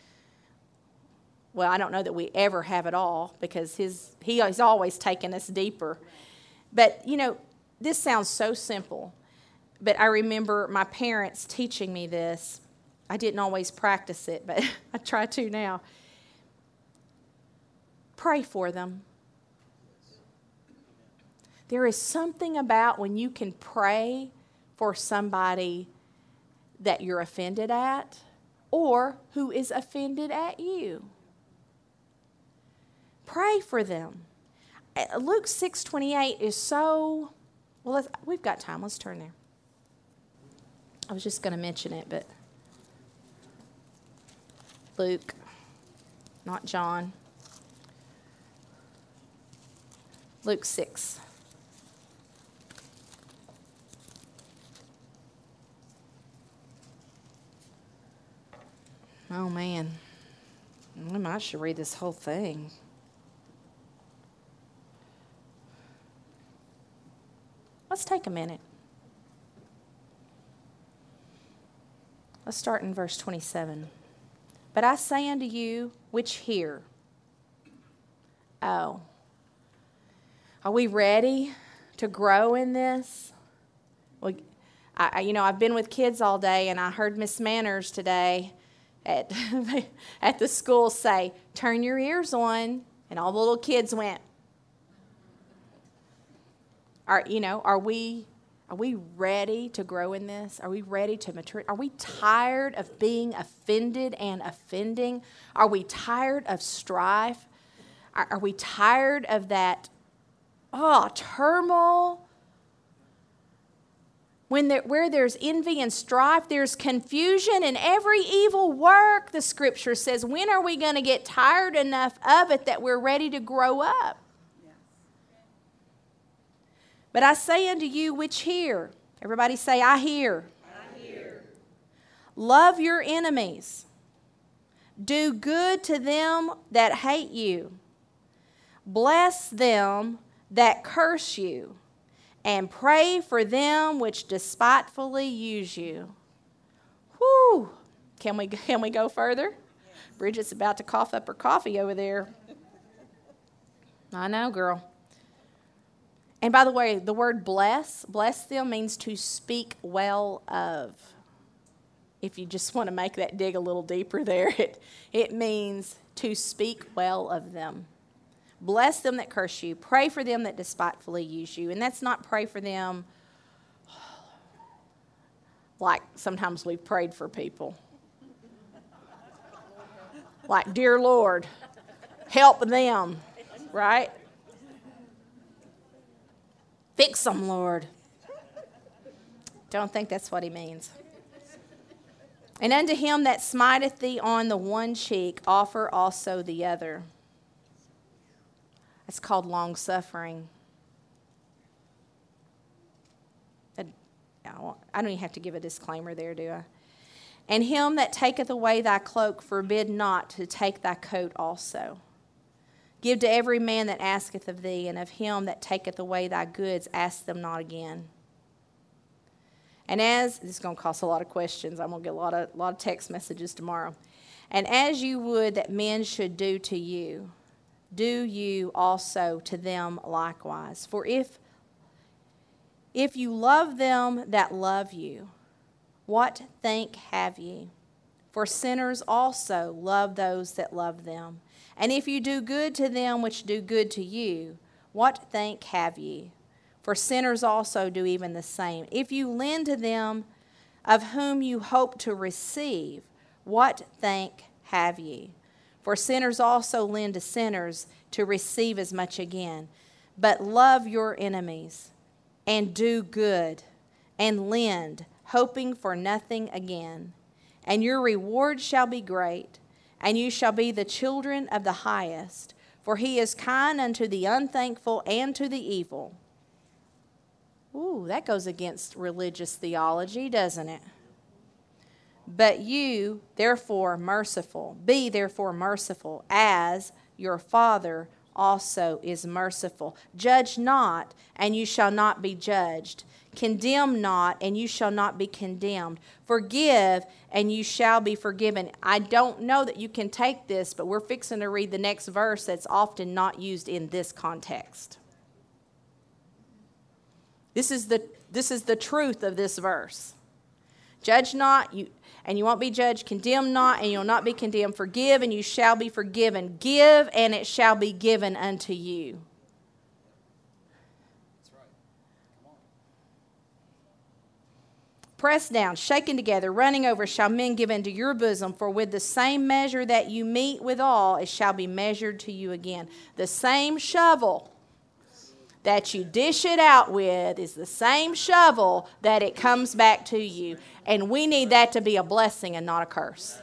well, 1.53 1.71
I 1.71 1.77
don't 1.77 1.91
know 1.91 2.03
that 2.03 2.13
we 2.13 2.31
ever 2.33 2.63
have 2.63 2.85
it 2.85 2.93
all 2.93 3.35
because 3.39 3.75
his, 3.75 4.15
he, 4.23 4.41
he's 4.41 4.59
always 4.59 4.97
taken 4.97 5.33
us 5.33 5.47
deeper. 5.47 5.97
But, 6.73 7.01
you 7.05 7.17
know, 7.17 7.37
this 7.79 7.97
sounds 7.97 8.29
so 8.29 8.53
simple. 8.53 9.13
But 9.81 9.99
I 9.99 10.05
remember 10.05 10.67
my 10.67 10.83
parents 10.85 11.45
teaching 11.45 11.93
me 11.93 12.07
this. 12.07 12.61
I 13.09 13.17
didn't 13.17 13.39
always 13.39 13.71
practice 13.71 14.27
it, 14.27 14.45
but 14.45 14.63
I 14.93 14.97
try 14.97 15.25
to 15.25 15.49
now. 15.49 15.81
Pray 18.17 18.43
for 18.43 18.71
them. 18.71 19.01
There 21.69 21.85
is 21.85 21.95
something 21.95 22.57
about 22.57 22.97
when 22.97 23.15
you 23.15 23.29
can 23.29 23.51
pray 23.53 24.31
for 24.79 24.95
somebody 24.95 25.89
that 26.79 27.01
you're 27.01 27.19
offended 27.19 27.69
at 27.69 28.19
or 28.71 29.17
who 29.33 29.51
is 29.51 29.71
offended 29.71 30.31
at 30.31 30.57
you. 30.57 31.03
Pray 33.25 33.59
for 33.59 33.83
them. 33.83 34.21
Uh, 34.95 35.17
Luke 35.17 35.47
6:28 35.47 36.39
is 36.39 36.55
so 36.55 37.33
well 37.83 38.07
we've 38.25 38.41
got 38.41 38.61
time. 38.61 38.81
Let's 38.81 38.97
turn 38.97 39.19
there. 39.19 39.33
I 41.09 41.13
was 41.13 41.23
just 41.23 41.43
going 41.43 41.51
to 41.51 41.59
mention 41.59 41.91
it, 41.91 42.07
but 42.07 42.25
Luke, 44.97 45.33
not 46.45 46.63
John. 46.63 47.11
Luke 50.45 50.63
6. 50.63 51.19
Oh 59.31 59.49
man. 59.49 59.91
I 61.13 61.17
might 61.17 61.41
should 61.41 61.61
read 61.61 61.77
this 61.77 61.93
whole 61.95 62.11
thing. 62.11 62.71
Let's 67.89 68.03
take 68.03 68.25
a 68.25 68.31
minute. 68.31 68.59
Let's 72.45 72.57
start 72.57 72.81
in 72.81 72.93
verse 72.93 73.17
27. 73.17 73.87
But 74.73 74.83
I 74.83 74.95
say 74.95 75.29
unto 75.29 75.45
you 75.45 75.91
which 76.09 76.35
hear. 76.35 76.81
Oh. 78.61 79.01
Are 80.65 80.71
we 80.71 80.87
ready 80.87 81.53
to 81.97 82.07
grow 82.07 82.55
in 82.55 82.73
this? 82.73 83.33
Well, 84.21 84.33
I, 84.97 85.21
you 85.21 85.33
know, 85.33 85.43
I've 85.43 85.59
been 85.59 85.73
with 85.73 85.89
kids 85.89 86.19
all 86.19 86.39
day, 86.39 86.67
and 86.67 86.79
I 86.79 86.89
heard 86.89 87.17
Miss 87.17 87.39
Manners 87.39 87.91
today 87.91 88.53
at, 89.09 89.31
at 90.21 90.39
the 90.39 90.47
school 90.47 90.89
say, 90.89 91.33
Turn 91.53 91.83
your 91.83 91.97
ears 91.97 92.33
on. 92.33 92.83
And 93.09 93.17
all 93.17 93.31
the 93.31 93.39
little 93.39 93.57
kids 93.57 93.93
went, 93.93 94.21
are, 97.07 97.23
you 97.27 97.39
know, 97.39 97.61
are 97.65 97.79
we, 97.79 98.27
are 98.69 98.75
we 98.75 98.95
ready 99.17 99.67
to 99.69 99.83
grow 99.83 100.13
in 100.13 100.27
this? 100.27 100.59
Are 100.59 100.69
we 100.69 100.83
ready 100.83 101.17
to 101.17 101.33
mature? 101.33 101.63
Are 101.67 101.75
we 101.75 101.89
tired 101.97 102.75
of 102.75 102.99
being 102.99 103.33
offended 103.33 104.13
and 104.13 104.43
offending? 104.43 105.23
Are 105.55 105.67
we 105.67 105.83
tired 105.83 106.45
of 106.45 106.61
strife? 106.61 107.47
Are, 108.13 108.27
are 108.29 108.39
we 108.39 108.53
tired 108.53 109.25
of 109.25 109.47
that, 109.47 109.89
oh, 110.71 111.09
turmoil? 111.15 112.28
When 114.49 114.67
there, 114.67 114.81
where 114.81 115.11
there's 115.11 115.37
envy 115.39 115.79
and 115.79 115.93
strife, 115.93 116.49
there's 116.49 116.75
confusion 116.75 117.63
and 117.63 117.77
every 117.79 118.19
evil 118.19 118.71
work, 118.71 119.31
the 119.31 119.41
scripture 119.41 119.93
says. 119.93 120.25
When 120.25 120.49
are 120.49 120.61
we 120.61 120.75
going 120.75 120.95
to 120.95 121.03
get 121.03 121.23
tired 121.23 121.75
enough 121.75 122.13
of 122.27 122.49
it 122.49 122.65
that 122.65 122.81
we're 122.81 122.99
ready 122.99 123.29
to 123.29 123.39
grow 123.39 123.81
up? 123.81 124.17
But 127.13 127.23
I 127.23 127.35
say 127.35 127.69
unto 127.69 127.85
you 127.85 128.13
which 128.13 128.41
hear, 128.41 128.91
everybody 129.21 129.55
say, 129.55 129.81
I 129.81 129.99
hear. 129.99 130.45
I 130.65 130.97
hear. 130.97 131.43
Love 132.35 132.79
your 132.79 133.03
enemies. 133.05 133.85
Do 135.03 135.33
good 135.33 135.83
to 135.85 135.99
them 135.99 136.53
that 136.71 136.95
hate 136.95 137.29
you. 137.29 137.77
Bless 138.85 139.49
them 139.49 140.17
that 140.49 140.83
curse 140.83 141.37
you. 141.37 141.75
And 142.43 142.69
pray 142.69 143.21
for 143.21 143.43
them 143.43 143.99
which 143.99 144.27
despitefully 144.27 145.27
use 145.27 145.75
you. 145.77 146.13
Whew. 147.17 147.69
Can 148.19 148.37
we, 148.37 148.47
can 148.47 148.81
we 148.81 148.89
go 148.89 149.09
further? 149.09 149.53
Bridget's 150.17 150.51
about 150.51 150.77
to 150.77 150.83
cough 150.83 151.13
up 151.13 151.27
her 151.27 151.33
coffee 151.33 151.79
over 151.79 151.93
there. 151.93 152.29
I 154.13 154.27
know, 154.27 154.49
girl. 154.49 154.83
And 156.41 156.51
by 156.51 156.63
the 156.63 156.71
way, 156.71 156.99
the 156.99 157.13
word 157.13 157.43
bless, 157.43 158.05
bless 158.05 158.45
them 158.45 158.69
means 158.69 158.97
to 158.97 159.15
speak 159.15 159.75
well 159.81 160.41
of. 160.47 160.93
If 162.21 162.37
you 162.37 162.45
just 162.45 162.75
want 162.75 162.87
to 162.87 162.93
make 162.93 163.13
that 163.13 163.37
dig 163.37 163.55
a 163.55 163.59
little 163.59 163.83
deeper 163.83 164.23
there, 164.23 164.53
it, 164.57 164.81
it 165.11 165.33
means 165.33 165.97
to 166.15 166.35
speak 166.35 166.85
well 166.95 167.29
of 167.29 167.53
them. 167.53 167.85
Bless 168.61 168.99
them 168.99 169.17
that 169.17 169.29
curse 169.29 169.63
you. 169.63 169.75
Pray 169.75 170.09
for 170.09 170.23
them 170.23 170.43
that 170.43 170.57
despitefully 170.57 171.23
use 171.23 171.57
you. 171.57 171.71
And 171.71 171.81
that's 171.81 172.01
not 172.01 172.23
pray 172.23 172.45
for 172.45 172.59
them 172.59 173.05
like 175.79 176.01
sometimes 176.15 176.65
we've 176.65 176.83
prayed 176.83 177.13
for 177.13 177.29
people. 177.29 177.77
Like, 180.47 180.73
dear 180.73 180.99
Lord, 180.99 181.45
help 182.27 182.67
them, 182.67 183.17
right? 183.71 184.09
Fix 186.95 187.23
them, 187.23 187.47
Lord. 187.47 187.85
Don't 189.69 189.91
think 189.91 190.09
that's 190.09 190.31
what 190.31 190.43
he 190.43 190.49
means. 190.49 190.89
And 192.59 192.73
unto 192.73 192.95
him 192.95 193.23
that 193.23 193.41
smiteth 193.41 193.99
thee 193.99 194.19
on 194.19 194.49
the 194.49 194.57
one 194.57 194.95
cheek, 194.95 195.39
offer 195.47 195.87
also 195.93 196.41
the 196.41 196.65
other. 196.65 197.03
It's 199.09 199.19
called 199.19 199.47
long 199.47 199.75
suffering. 199.75 200.47
I 203.77 205.01
don't 205.01 205.11
even 205.11 205.17
have 205.17 205.31
to 205.33 205.39
give 205.39 205.55
a 205.55 205.59
disclaimer 205.59 206.13
there, 206.13 206.35
do 206.35 206.51
I? 206.51 206.63
And 207.47 207.63
him 207.63 207.95
that 207.95 208.13
taketh 208.13 208.51
away 208.51 208.81
thy 208.81 208.99
cloak, 208.99 209.41
forbid 209.41 209.89
not 209.89 210.29
to 210.31 210.45
take 210.45 210.81
thy 210.81 210.93
coat 210.93 211.31
also. 211.35 211.99
Give 213.01 213.17
to 213.19 213.29
every 213.29 213.57
man 213.57 213.87
that 213.87 213.99
asketh 213.99 214.47
of 214.47 214.61
thee, 214.61 214.87
and 214.87 214.97
of 214.99 215.09
him 215.09 215.45
that 215.45 215.59
taketh 215.59 215.97
away 215.97 216.27
thy 216.27 216.45
goods, 216.45 216.87
ask 216.93 217.25
them 217.25 217.41
not 217.41 217.61
again. 217.61 218.09
And 219.87 219.99
as 220.01 220.37
this 220.37 220.51
is 220.51 220.59
going 220.59 220.75
to 220.75 220.81
cost 220.81 221.01
a 221.01 221.07
lot 221.07 221.21
of 221.23 221.29
questions, 221.29 221.79
I'm 221.79 221.89
going 221.89 222.03
to 222.03 222.07
get 222.07 222.13
a 222.13 222.17
lot 222.17 222.35
of, 222.35 222.53
lot 222.55 222.73
of 222.73 222.79
text 222.79 223.09
messages 223.09 223.55
tomorrow. 223.55 223.95
And 224.51 224.67
as 224.67 225.01
you 225.01 225.17
would 225.19 225.55
that 225.55 225.71
men 225.71 226.03
should 226.03 226.37
do 226.37 226.59
to 226.59 226.77
you, 226.77 227.31
do 227.93 228.23
you 228.23 228.71
also 228.75 229.39
to 229.41 229.57
them 229.57 229.99
likewise. 230.03 230.85
For 230.85 231.05
if 231.05 231.39
if 232.93 233.15
you 233.15 233.33
love 233.33 233.77
them 233.77 234.25
that 234.27 234.53
love 234.53 234.93
you, 234.93 235.29
what 236.05 236.41
thank 236.63 236.95
have 236.95 237.37
ye? 237.37 237.69
For 238.31 238.45
sinners 238.45 239.03
also 239.07 239.75
love 239.79 240.15
those 240.15 240.53
that 240.53 240.73
love 240.73 241.05
them. 241.05 241.41
And 241.77 241.91
if 241.91 242.07
you 242.07 242.19
do 242.19 242.41
good 242.41 242.73
to 242.75 242.89
them 242.89 243.21
which 243.21 243.43
do 243.43 243.61
good 243.61 243.91
to 243.91 244.03
you, 244.03 244.57
what 244.91 245.27
thank 245.31 245.63
have 245.65 245.97
ye? 245.97 246.31
For 246.81 246.95
sinners 246.95 247.43
also 247.43 247.89
do 247.89 248.05
even 248.05 248.33
the 248.33 248.43
same. 248.43 248.85
If 248.91 249.11
you 249.11 249.29
lend 249.29 249.67
to 249.67 249.75
them 249.75 250.25
of 250.83 251.11
whom 251.11 251.41
you 251.41 251.59
hope 251.59 251.99
to 251.99 252.15
receive, 252.15 253.03
what 253.43 253.83
thank 254.01 254.45
have 254.63 254.99
ye? 254.99 255.31
For 255.81 255.95
sinners 255.95 256.39
also 256.39 256.85
lend 256.85 257.13
to 257.15 257.21
sinners 257.21 257.87
to 258.11 258.25
receive 258.25 258.77
as 258.77 258.93
much 258.93 259.19
again. 259.19 259.69
But 260.17 260.43
love 260.43 260.87
your 260.87 261.15
enemies, 261.17 261.89
and 262.45 262.73
do 262.73 263.03
good, 263.03 263.63
and 264.17 264.49
lend, 264.49 265.05
hoping 265.25 265.73
for 265.73 265.95
nothing 265.95 266.49
again. 266.51 267.13
And 267.63 267.83
your 267.83 268.01
reward 268.01 268.59
shall 268.59 268.87
be 268.87 269.01
great 269.01 269.59
and 270.01 270.17
you 270.17 270.31
shall 270.31 270.51
be 270.51 270.71
the 270.71 270.85
children 270.85 271.47
of 271.49 271.63
the 271.63 271.71
highest, 271.71 272.53
for 272.83 272.95
he 272.95 273.19
is 273.19 273.35
kind 273.35 273.79
unto 273.79 274.07
the 274.07 274.25
unthankful 274.25 275.03
and 275.05 275.35
to 275.35 275.49
the 275.49 275.59
evil. 275.59 276.15
Ooh, 277.75 278.05
that 278.07 278.25
goes 278.25 278.47
against 278.47 278.95
religious 278.95 279.55
theology, 279.55 280.29
doesn't 280.29 280.69
it? 280.69 280.81
But 282.35 282.59
you, 282.59 283.21
therefore, 283.35 283.97
merciful. 283.97 284.77
Be 284.85 285.09
therefore 285.09 285.51
merciful, 285.51 286.23
as 286.29 286.91
your 287.17 287.39
Father 287.39 288.07
also 288.35 288.99
is 289.03 289.25
merciful. 289.25 289.97
Judge 290.15 290.57
not, 290.57 291.13
and 291.35 291.55
you 291.55 291.65
shall 291.65 291.91
not 291.91 292.21
be 292.21 292.35
judged. 292.35 293.03
Condemn 293.35 293.99
not, 293.99 294.37
and 294.41 294.57
you 294.57 294.67
shall 294.67 294.91
not 294.91 295.17
be 295.17 295.27
condemned. 295.27 295.99
Forgive, 296.25 297.03
and 297.31 297.51
you 297.51 297.63
shall 297.63 297.99
be 297.99 298.15
forgiven. 298.15 298.71
I 298.81 298.99
don't 298.99 299.41
know 299.41 299.65
that 299.65 299.77
you 299.77 299.89
can 299.89 300.09
take 300.09 300.47
this, 300.47 300.73
but 300.73 300.85
we're 300.85 300.99
fixing 300.99 301.39
to 301.39 301.49
read 301.49 301.71
the 301.71 301.77
next 301.77 302.07
verse 302.07 302.45
that's 302.45 302.67
often 302.69 303.13
not 303.13 303.39
used 303.39 303.67
in 303.67 303.89
this 303.89 304.11
context. 304.11 304.97
This 307.53 307.71
is 307.71 307.87
the, 307.87 308.03
this 308.31 308.51
is 308.51 308.63
the 308.63 308.75
truth 308.75 309.23
of 309.23 309.35
this 309.35 309.57
verse. 309.57 310.13
Judge 311.01 311.33
not, 311.33 311.73
you, 311.73 311.87
and 312.29 312.37
you 312.37 312.45
won't 312.45 312.59
be 312.59 312.69
judged. 312.69 313.07
Condemn 313.07 313.51
not, 313.51 313.81
and 313.81 313.91
you'll 313.91 314.03
not 314.03 314.23
be 314.23 314.33
condemned. 314.33 314.75
Forgive, 314.75 315.23
and 315.23 315.33
you 315.33 315.41
shall 315.41 315.75
be 315.75 315.89
forgiven. 315.89 316.57
Give, 316.59 317.09
and 317.11 317.33
it 317.33 317.47
shall 317.47 317.75
be 317.75 317.91
given 317.91 318.35
unto 318.35 318.71
you. 318.71 319.19
pressed 325.17 325.51
down, 325.51 325.75
shaken 325.75 326.15
together, 326.15 326.49
running 326.49 326.85
over, 326.85 327.05
shall 327.05 327.27
men 327.27 327.53
give 327.53 327.69
into 327.69 327.91
your 327.91 328.13
bosom. 328.13 328.53
For 328.53 328.69
with 328.69 328.89
the 328.91 329.01
same 329.01 329.47
measure 329.47 329.85
that 329.85 330.09
you 330.09 330.23
meet 330.23 330.61
withal, 330.61 331.17
it 331.17 331.27
shall 331.27 331.51
be 331.51 331.67
measured 331.67 332.21
to 332.21 332.31
you 332.31 332.53
again. 332.53 332.87
The 333.17 333.27
same 333.27 333.77
shovel 333.77 334.49
that 335.63 335.93
you 335.93 336.03
dish 336.03 336.45
it 336.45 336.59
out 336.59 336.91
with 336.91 337.37
is 337.37 337.53
the 337.53 337.65
same 337.65 338.13
shovel 338.13 338.89
that 339.01 339.21
it 339.21 339.35
comes 339.35 339.75
back 339.75 340.05
to 340.05 340.17
you. 340.17 340.57
And 340.85 341.09
we 341.09 341.27
need 341.27 341.49
that 341.49 341.71
to 341.73 341.81
be 341.81 341.97
a 341.97 342.03
blessing 342.03 342.55
and 342.55 342.65
not 342.65 342.83
a 342.83 342.85
curse. 342.85 343.41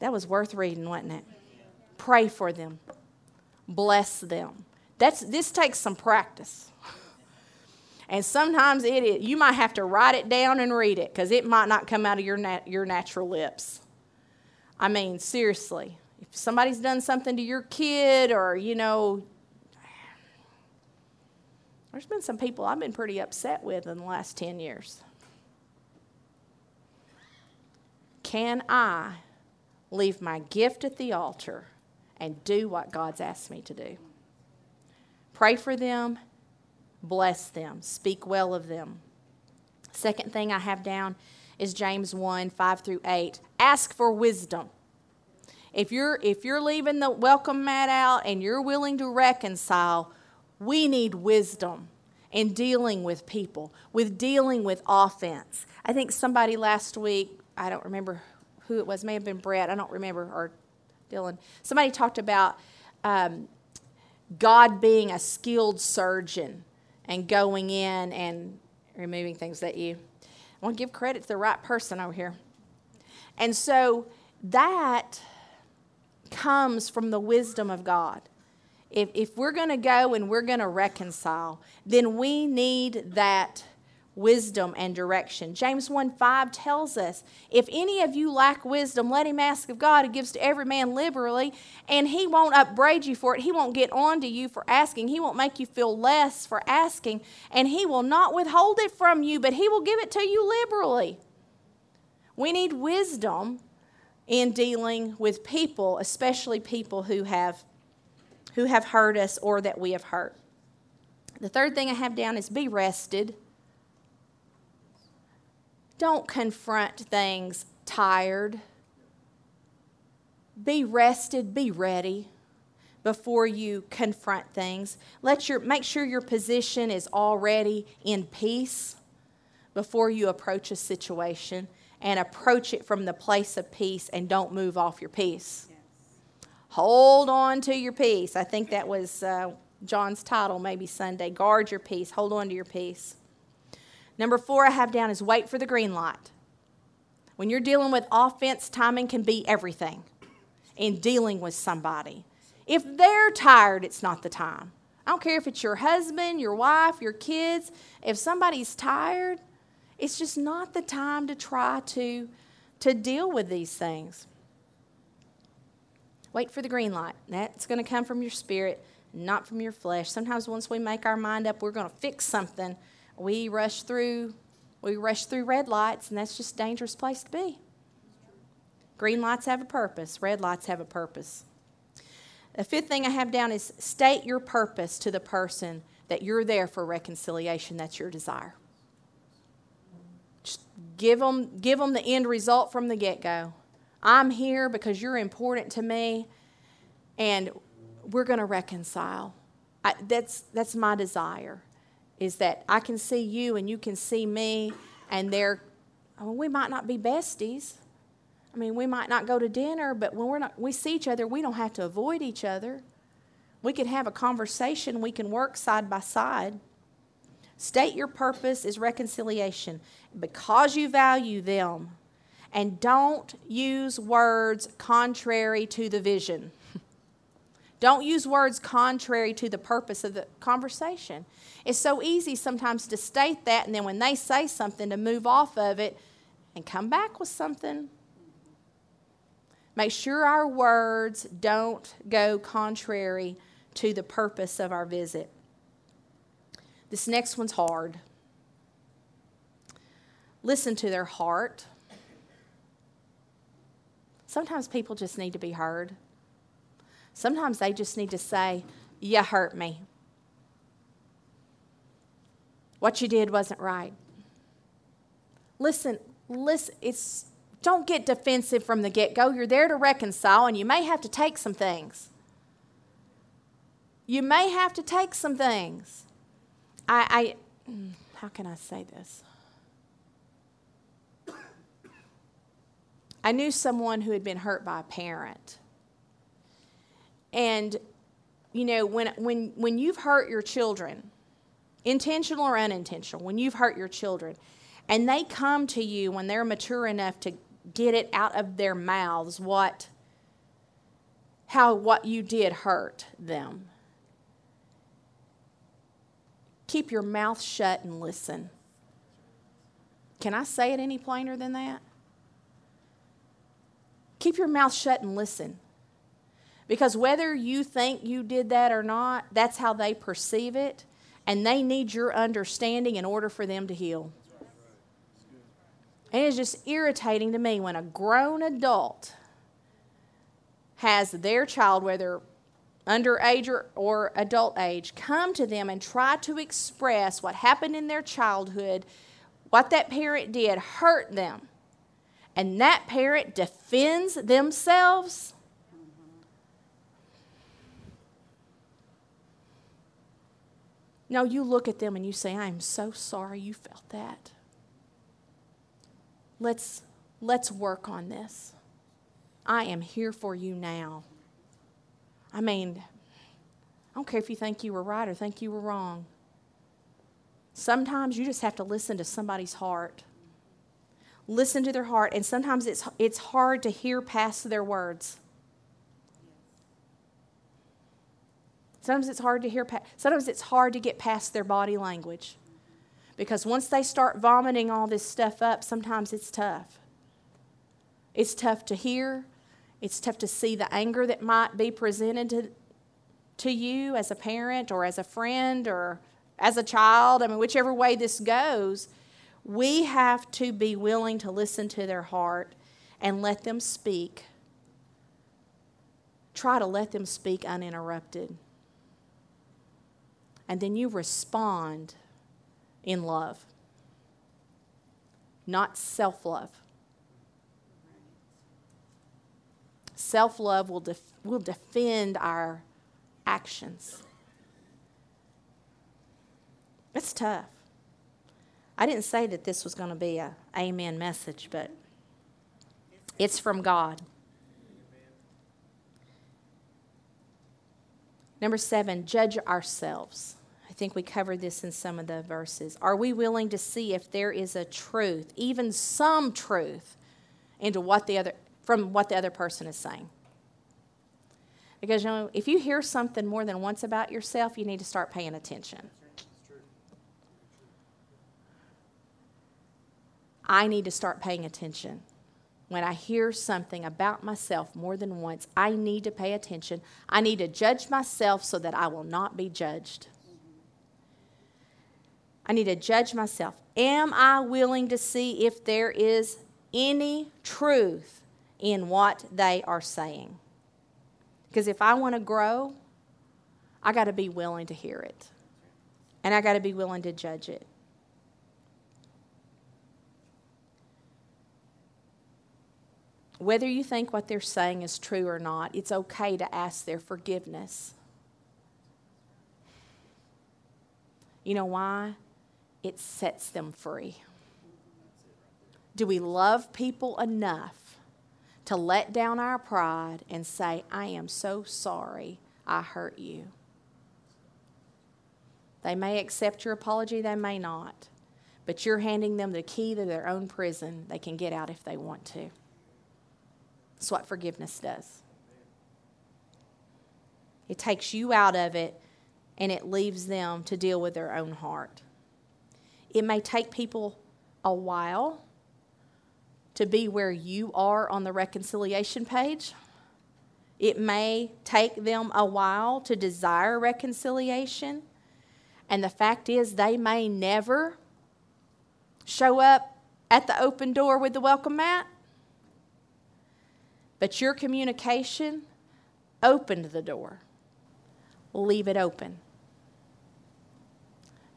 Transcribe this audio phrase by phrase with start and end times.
[0.00, 1.24] That was worth reading, wasn't it?
[1.96, 2.78] Pray for them,
[3.66, 4.66] bless them.
[4.98, 6.70] That's, this takes some practice.
[8.08, 11.30] And sometimes it is, you might have to write it down and read it because
[11.30, 13.80] it might not come out of your, nat- your natural lips.
[14.78, 19.22] I mean, seriously, if somebody's done something to your kid or, you know,
[21.92, 25.02] there's been some people I've been pretty upset with in the last 10 years.
[28.22, 29.14] Can I
[29.90, 31.68] leave my gift at the altar
[32.18, 33.96] and do what God's asked me to do?
[35.32, 36.18] Pray for them
[37.02, 39.00] bless them, speak well of them.
[39.92, 41.16] Second thing I have down
[41.58, 43.40] is James 1 5 through 8.
[43.58, 44.68] Ask for wisdom.
[45.76, 50.10] If you're, if you're leaving the welcome mat out and you're willing to reconcile,
[50.58, 51.88] we need wisdom
[52.32, 55.66] in dealing with people, with dealing with offense.
[55.84, 58.22] I think somebody last week, I don't remember
[58.68, 60.50] who it was, may have been Brett, I don't remember, or
[61.10, 61.36] Dylan.
[61.62, 62.58] Somebody talked about
[63.04, 63.46] um,
[64.38, 66.64] God being a skilled surgeon
[67.04, 68.58] and going in and
[68.96, 72.32] removing things that you I want to give credit to the right person over here.
[73.36, 74.06] And so
[74.42, 75.20] that
[76.30, 78.22] comes from the wisdom of God.
[78.90, 83.64] If, if we're going to go and we're going to reconcile, then we need that
[84.16, 85.54] wisdom and direction.
[85.54, 89.78] James 1 5 tells us, If any of you lack wisdom, let him ask of
[89.78, 91.52] God, who gives to every man liberally,
[91.88, 93.42] and he won't upbraid you for it.
[93.42, 95.08] He won't get on to you for asking.
[95.08, 97.20] He won't make you feel less for asking,
[97.50, 100.48] and he will not withhold it from you, but he will give it to you
[100.62, 101.18] liberally.
[102.34, 103.60] We need wisdom
[104.26, 107.62] in dealing with people, especially people who have
[108.54, 110.34] who have hurt us or that we have hurt.
[111.40, 113.34] The third thing I have down is be rested.
[115.98, 118.60] Don't confront things tired.
[120.62, 122.28] Be rested, be ready
[123.02, 124.96] before you confront things.
[125.20, 128.96] Let your make sure your position is already in peace
[129.74, 131.68] before you approach a situation
[132.00, 135.66] and approach it from the place of peace and don't move off your peace.
[135.68, 135.78] Yes.
[136.70, 138.36] Hold on to your peace.
[138.36, 139.52] I think that was uh,
[139.84, 141.30] John's title, maybe Sunday.
[141.30, 142.10] Guard your peace.
[142.12, 143.16] Hold on to your peace.
[144.18, 146.30] Number four, I have down is wait for the green light.
[147.36, 150.04] When you're dealing with offense, timing can be everything
[150.76, 152.24] in dealing with somebody.
[152.66, 154.72] If they're tired, it's not the time.
[155.06, 157.70] I don't care if it's your husband, your wife, your kids.
[158.02, 159.38] If somebody's tired,
[159.98, 162.28] it's just not the time to try to,
[162.80, 164.26] to deal with these things.
[166.32, 167.14] Wait for the green light.
[167.28, 168.84] That's going to come from your spirit,
[169.14, 170.10] not from your flesh.
[170.10, 172.76] Sometimes once we make our mind up, we're going to fix something
[173.16, 174.34] we rush through
[174.82, 177.58] we rush through red lights and that's just a dangerous place to be
[178.98, 181.44] green lights have a purpose red lights have a purpose
[182.54, 186.44] the fifth thing i have down is state your purpose to the person that you're
[186.44, 188.54] there for reconciliation that's your desire
[190.96, 193.52] give them give them the end result from the get-go
[194.02, 196.26] i'm here because you're important to me
[197.18, 197.50] and
[198.10, 199.34] we're going to reconcile
[199.84, 201.62] I, that's that's my desire
[202.18, 204.72] is that I can see you and you can see me,
[205.10, 205.62] and they're,
[206.18, 207.74] I mean, we might not be besties.
[208.54, 211.08] I mean, we might not go to dinner, but when we're not, we see each
[211.08, 212.82] other, we don't have to avoid each other.
[213.62, 216.58] We can have a conversation, we can work side by side.
[217.58, 219.80] State your purpose is reconciliation
[220.18, 221.90] because you value them.
[222.52, 226.52] And don't use words contrary to the vision.
[227.80, 231.26] Don't use words contrary to the purpose of the conversation.
[231.66, 235.26] It's so easy sometimes to state that, and then when they say something, to move
[235.26, 235.98] off of it
[236.54, 237.88] and come back with something.
[239.74, 243.36] Make sure our words don't go contrary
[243.74, 245.30] to the purpose of our visit.
[246.90, 247.98] This next one's hard.
[250.42, 251.66] Listen to their heart.
[254.26, 255.96] Sometimes people just need to be heard.
[257.14, 258.64] Sometimes they just need to say,
[259.00, 259.80] You hurt me.
[262.78, 263.92] What you did wasn't right.
[265.58, 267.26] Listen, listen, it's
[267.62, 269.30] don't get defensive from the get-go.
[269.30, 272.10] You're there to reconcile and you may have to take some things.
[274.06, 276.05] You may have to take some things.
[276.88, 277.34] I,
[277.68, 279.22] I mm, how can I say this?
[283.24, 285.58] I knew someone who had been hurt by a parent.
[287.32, 287.76] And,
[288.52, 291.10] you know, when, when, when you've hurt your children,
[291.84, 294.36] intentional or unintentional, when you've hurt your children,
[294.88, 297.32] and they come to you when they're mature enough to
[297.74, 299.88] get it out of their mouths what
[301.48, 303.68] how what you did hurt them
[306.66, 308.50] keep your mouth shut and listen.
[310.20, 311.80] Can i say it any plainer than that?
[314.18, 315.58] Keep your mouth shut and listen.
[316.68, 320.84] Because whether you think you did that or not that's how they perceive it
[321.26, 324.12] and they need your understanding in order for them to heal.
[326.12, 329.14] And it's just irritating to me when a grown adult
[330.76, 332.20] has their child, whether
[332.86, 337.88] underage or, or adult age, come to them and try to express what happened in
[337.88, 338.86] their childhood,
[339.50, 341.48] what that parent did hurt them.
[342.34, 345.32] And that parent defends themselves.
[351.08, 354.32] No, you look at them and you say, I am so sorry you felt that
[356.40, 356.82] let's
[357.20, 358.52] let's work on this.
[359.44, 361.04] I am here for you now.
[362.36, 365.58] I mean, I don't care if you think you were right or think you were
[365.58, 366.04] wrong.
[367.54, 370.04] Sometimes you just have to listen to somebody's heart.
[371.26, 375.16] Listen to their heart, and sometimes it's, it's hard to hear past their words.
[378.82, 379.66] Sometimes it's hard to hear.
[379.96, 382.36] Sometimes it's hard to get past their body language.
[383.16, 386.78] Because once they start vomiting all this stuff up, sometimes it's tough.
[388.12, 389.24] It's tough to hear.
[389.80, 392.50] It's tough to see the anger that might be presented to,
[393.38, 396.00] to you as a parent or as a friend or
[396.38, 397.22] as a child.
[397.22, 398.88] I mean, whichever way this goes,
[399.44, 402.54] we have to be willing to listen to their heart
[403.00, 404.24] and let them speak.
[406.34, 408.36] Try to let them speak uninterrupted.
[410.48, 411.94] And then you respond
[412.84, 413.44] in love,
[415.46, 416.50] not self love.
[419.96, 422.62] Self love will, def- will defend our
[423.26, 424.02] actions.
[426.94, 427.46] It's tough.
[428.78, 431.70] I didn't say that this was going to be a amen message, but
[433.18, 434.02] it's from God.
[438.40, 440.36] Number seven, judge ourselves
[440.76, 442.76] I think we covered this in some of the verses.
[442.82, 446.98] Are we willing to see if there is a truth, even some truth,
[447.58, 448.32] into what the other
[448.66, 450.10] from what the other person is saying?
[451.80, 454.84] Because you know, if you hear something more than once about yourself, you need to
[454.84, 455.90] start paying attention.
[460.44, 462.02] I need to start paying attention.
[462.68, 466.80] When I hear something about myself more than once, I need to pay attention.
[467.08, 470.08] I need to judge myself so that I will not be judged.
[472.44, 473.54] I need to judge myself.
[473.76, 476.38] Am I willing to see if there is
[476.72, 478.22] any truth
[478.58, 480.36] in what they are saying?
[481.48, 482.74] Because if I want to grow,
[483.82, 485.28] I got to be willing to hear it.
[486.24, 487.66] And I got to be willing to judge it.
[493.38, 496.98] Whether you think what they're saying is true or not, it's okay to ask their
[496.98, 497.92] forgiveness.
[501.44, 502.14] You know why?
[502.86, 504.16] it sets them free.
[505.96, 507.85] Do we love people enough
[508.66, 513.46] to let down our pride and say, I am so sorry I hurt you?
[515.82, 518.08] They may accept your apology, they may not.
[518.66, 521.06] But you're handing them the key to their own prison.
[521.08, 522.50] They can get out if they want to.
[523.94, 525.22] That's what forgiveness does.
[527.68, 529.00] It takes you out of it
[529.58, 532.02] and it leaves them to deal with their own heart.
[533.10, 534.18] It may take people
[534.64, 535.45] a while
[536.76, 539.72] to be where you are on the reconciliation page.
[540.78, 545.02] It may take them a while to desire reconciliation.
[545.88, 547.96] And the fact is, they may never
[549.24, 549.96] show up
[550.30, 552.06] at the open door with the welcome mat.
[554.20, 555.62] But your communication
[556.42, 557.40] opened the door.
[558.52, 559.38] Leave it open.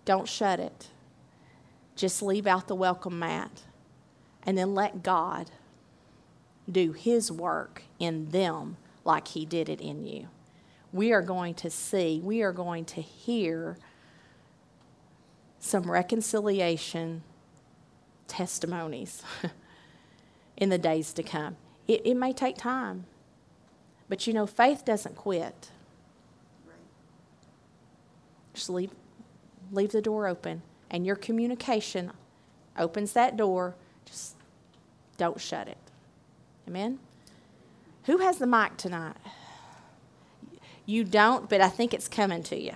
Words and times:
Don't 0.05 0.29
shut 0.29 0.61
it. 0.61 0.87
Just 1.97 2.21
leave 2.21 2.47
out 2.47 2.69
the 2.69 2.75
welcome 2.75 3.19
mat 3.19 3.63
and 4.43 4.57
then 4.57 4.73
let 4.73 5.03
God 5.03 5.51
do 6.69 6.93
His 6.93 7.31
work 7.31 7.83
in 7.99 8.29
them 8.29 8.77
like 9.05 9.29
He 9.29 9.45
did 9.45 9.69
it 9.69 9.81
in 9.81 10.05
you. 10.05 10.27
We 10.91 11.11
are 11.11 11.21
going 11.21 11.53
to 11.55 11.69
see, 11.69 12.19
we 12.23 12.41
are 12.41 12.51
going 12.51 12.85
to 12.85 13.01
hear 13.01 13.77
some 15.59 15.89
reconciliation 15.89 17.21
testimonies 18.27 19.23
in 20.57 20.69
the 20.69 20.77
days 20.77 21.13
to 21.13 21.23
come. 21.23 21.57
It, 21.87 22.01
it 22.05 22.15
may 22.15 22.33
take 22.33 22.57
time, 22.57 23.05
but 24.07 24.25
you 24.25 24.33
know, 24.33 24.47
faith 24.47 24.85
doesn't 24.85 25.15
quit. 25.15 25.71
Just 28.53 28.69
leave, 28.69 28.91
leave 29.71 29.91
the 29.91 30.01
door 30.01 30.27
open, 30.27 30.61
and 30.89 31.05
your 31.05 31.15
communication 31.15 32.11
opens 32.77 33.13
that 33.13 33.37
door. 33.37 33.75
Don't 35.19 35.39
shut 35.39 35.67
it. 35.67 35.77
Amen? 36.65 36.97
Who 38.05 38.19
has 38.19 38.37
the 38.37 38.47
mic 38.47 38.77
tonight? 38.77 39.17
You 40.85 41.03
don't, 41.03 41.49
but 41.49 41.59
I 41.59 41.67
think 41.67 41.93
it's 41.93 42.07
coming 42.07 42.41
to 42.43 42.57
you. 42.57 42.71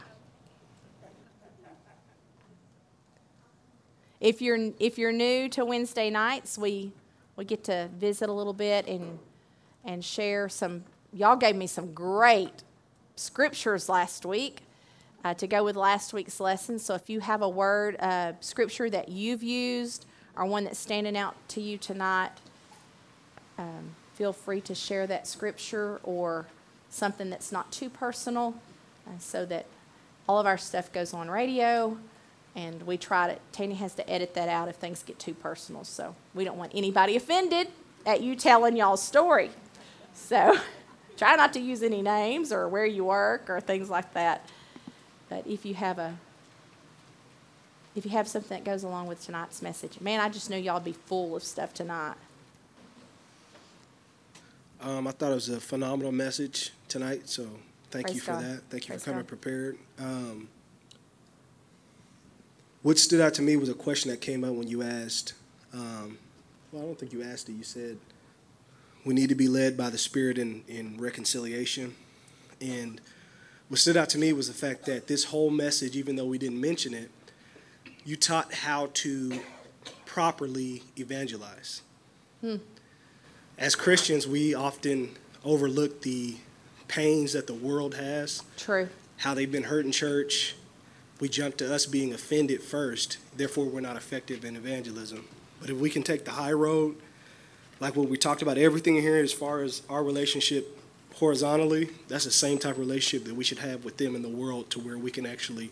If 4.20 4.42
you're 4.42 4.72
if 4.78 4.98
you're 4.98 5.14
new 5.14 5.48
to 5.50 5.64
Wednesday 5.64 6.10
nights, 6.10 6.58
we 6.58 6.92
we 7.38 7.46
get 7.46 7.64
to 7.64 7.90
visit 7.98 8.28
a 8.28 8.34
little 8.34 8.54
bit 8.54 8.88
and 8.88 9.20
and 9.86 10.04
share 10.04 10.50
some. 10.50 10.84
Y'all 11.14 11.38
gave 11.38 11.56
me 11.56 11.66
some 11.66 11.94
great 11.94 12.64
scriptures 13.16 13.88
last 13.88 14.26
week 14.26 14.64
uh, 15.24 15.34
to 15.36 15.48
go 15.48 15.64
with 15.64 15.78
last 15.78 16.12
week's 16.12 16.42
lesson. 16.42 16.78
So 16.78 16.94
if 16.94 17.10
you 17.10 17.22
have 17.22 17.42
a 17.42 17.50
word 17.50 17.96
uh, 18.02 18.34
scripture 18.42 18.90
that 18.90 19.08
you've 19.08 19.44
used 19.44 20.06
or 20.36 20.46
one 20.46 20.64
that's 20.64 20.80
standing 20.80 21.18
out 21.18 21.36
to 21.50 21.62
you 21.62 21.78
tonight, 21.78 22.32
um, 23.58 23.96
feel 24.14 24.34
free 24.34 24.62
to 24.62 24.76
share 24.76 25.08
that 25.08 25.28
scripture 25.28 26.00
or 26.04 26.48
something 26.90 27.30
that's 27.30 27.52
not 27.52 27.72
too 27.72 27.90
personal, 27.90 28.56
uh, 29.08 29.18
so 29.20 29.46
that 29.46 29.66
all 30.28 30.40
of 30.40 30.46
our 30.46 30.58
stuff 30.58 30.92
goes 30.92 31.14
on 31.14 31.30
radio 31.30 31.98
and 32.56 32.84
we 32.84 32.98
try 32.98 33.34
to, 33.34 33.40
Tanya 33.52 33.76
has 33.76 33.94
to 33.96 34.10
edit 34.10 34.34
that 34.36 34.48
out 34.48 34.68
if 34.68 34.76
things 34.76 35.04
get 35.04 35.18
too 35.18 35.34
personal. 35.34 35.84
So 35.84 36.16
we 36.34 36.44
don't 36.44 36.58
want 36.58 36.72
anybody 36.76 37.16
offended 37.16 37.68
at 38.06 38.22
you 38.22 38.36
telling 38.36 38.78
y'all's 38.78 39.02
story. 39.02 39.50
So 40.14 40.58
try 41.18 41.36
not 41.36 41.54
to 41.54 41.60
use 41.60 41.82
any 41.82 42.02
names 42.02 42.52
or 42.52 42.68
where 42.68 42.86
you 42.86 43.06
work 43.06 43.50
or 43.50 43.60
things 43.60 43.90
like 43.90 44.14
that. 44.14 44.48
But 45.30 45.48
if 45.48 45.66
you 45.66 45.74
have 45.74 45.98
a, 45.98 46.16
if 47.96 48.06
you 48.06 48.12
have 48.12 48.28
something 48.28 48.58
that 48.58 48.64
goes 48.64 48.84
along 48.84 49.08
with 49.08 49.24
tonight's 49.24 49.62
message, 49.62 50.00
man, 50.02 50.20
I 50.20 50.30
just 50.30 50.50
knew 50.50 50.58
y'all 50.58 50.80
be 50.80 50.94
full 50.94 51.36
of 51.36 51.44
stuff 51.44 51.74
tonight. 51.74 52.16
Um, 54.82 55.08
I 55.08 55.12
thought 55.12 55.32
it 55.32 55.36
was 55.36 55.50
a 55.50 55.60
phenomenal 55.60 56.12
message 56.12 56.72
tonight, 56.90 57.30
so 57.30 57.48
thank 57.90 58.08
Praise 58.08 58.16
you 58.16 58.22
for 58.22 58.32
God. 58.34 58.44
that. 58.44 58.62
Thank 58.70 58.84
you 58.84 58.88
Praise 58.90 59.04
for 59.04 59.12
coming 59.12 59.22
God. 59.22 59.28
prepared. 59.28 59.78
Um, 60.00 60.50
what 62.82 62.98
stood 62.98 63.22
out 63.22 63.34
to 63.36 63.42
me 63.42 63.56
was 63.56 63.70
a 63.70 63.74
question 63.74 64.12
that 64.12 64.20
came 64.20 64.44
up 64.44 64.54
when 64.54 64.68
you 64.68 64.82
asked. 64.82 65.34
Um, 65.74 66.18
well, 66.72 66.84
I 66.84 66.86
don't 66.86 67.00
think 67.00 67.14
you 67.14 67.24
asked 67.24 67.48
it. 67.48 67.54
You 67.54 67.64
said 67.64 67.98
we 69.06 69.14
need 69.14 69.30
to 69.30 69.36
be 69.36 69.48
led 69.48 69.78
by 69.78 69.90
the 69.90 69.98
Spirit 69.98 70.38
in, 70.38 70.64
in 70.68 70.98
reconciliation. 71.00 71.96
And 72.60 73.00
what 73.70 73.80
stood 73.80 73.96
out 73.96 74.10
to 74.10 74.18
me 74.18 74.34
was 74.34 74.48
the 74.48 74.54
fact 74.54 74.86
that 74.86 75.08
this 75.08 75.26
whole 75.26 75.50
message, 75.50 75.96
even 75.96 76.16
though 76.16 76.26
we 76.26 76.38
didn't 76.38 76.60
mention 76.60 76.94
it, 76.94 77.10
you 78.06 78.16
taught 78.16 78.54
how 78.54 78.90
to 78.94 79.40
properly 80.06 80.84
evangelize. 80.98 81.82
Hmm. 82.42 82.58
As 83.58 83.76
Christians, 83.76 84.28
we 84.28 84.54
often 84.54 85.16
overlook 85.44 86.02
the 86.02 86.38
pains 86.88 87.34
that 87.34 87.48
the 87.48 87.54
world 87.54 87.96
has, 87.96 88.44
True. 88.58 88.90
how 89.18 89.34
they've 89.34 89.52
been 89.52 89.64
hurt 89.64 89.86
in 89.86 89.92
church. 89.92 90.56
We 91.20 91.30
jump 91.30 91.58
to 91.58 91.74
us 91.74 91.86
being 91.86 92.14
offended 92.14 92.62
first, 92.62 93.18
therefore, 93.36 93.66
we're 93.66 93.82
not 93.82 93.96
effective 93.96 94.44
in 94.44 94.56
evangelism. 94.56 95.26
But 95.62 95.70
if 95.70 95.78
we 95.78 95.90
can 95.90 96.04
take 96.04 96.26
the 96.26 96.32
high 96.32 96.52
road, 96.52 96.98
like 97.80 97.96
what 97.96 98.10
we 98.10 98.18
talked 98.18 98.42
about, 98.42 98.58
everything 98.58 98.96
here 98.96 99.18
as 99.18 99.32
far 99.32 99.62
as 99.62 99.82
our 99.90 100.04
relationship 100.04 100.80
horizontally, 101.16 101.90
that's 102.08 102.26
the 102.26 102.32
same 102.32 102.58
type 102.58 102.74
of 102.74 102.80
relationship 102.80 103.28
that 103.28 103.36
we 103.36 103.44
should 103.44 103.60
have 103.60 103.86
with 103.86 103.98
them 103.98 104.16
in 104.16 104.22
the 104.22 104.30
world 104.30 104.70
to 104.72 104.80
where 104.80 104.98
we 104.98 105.12
can 105.12 105.26
actually 105.26 105.72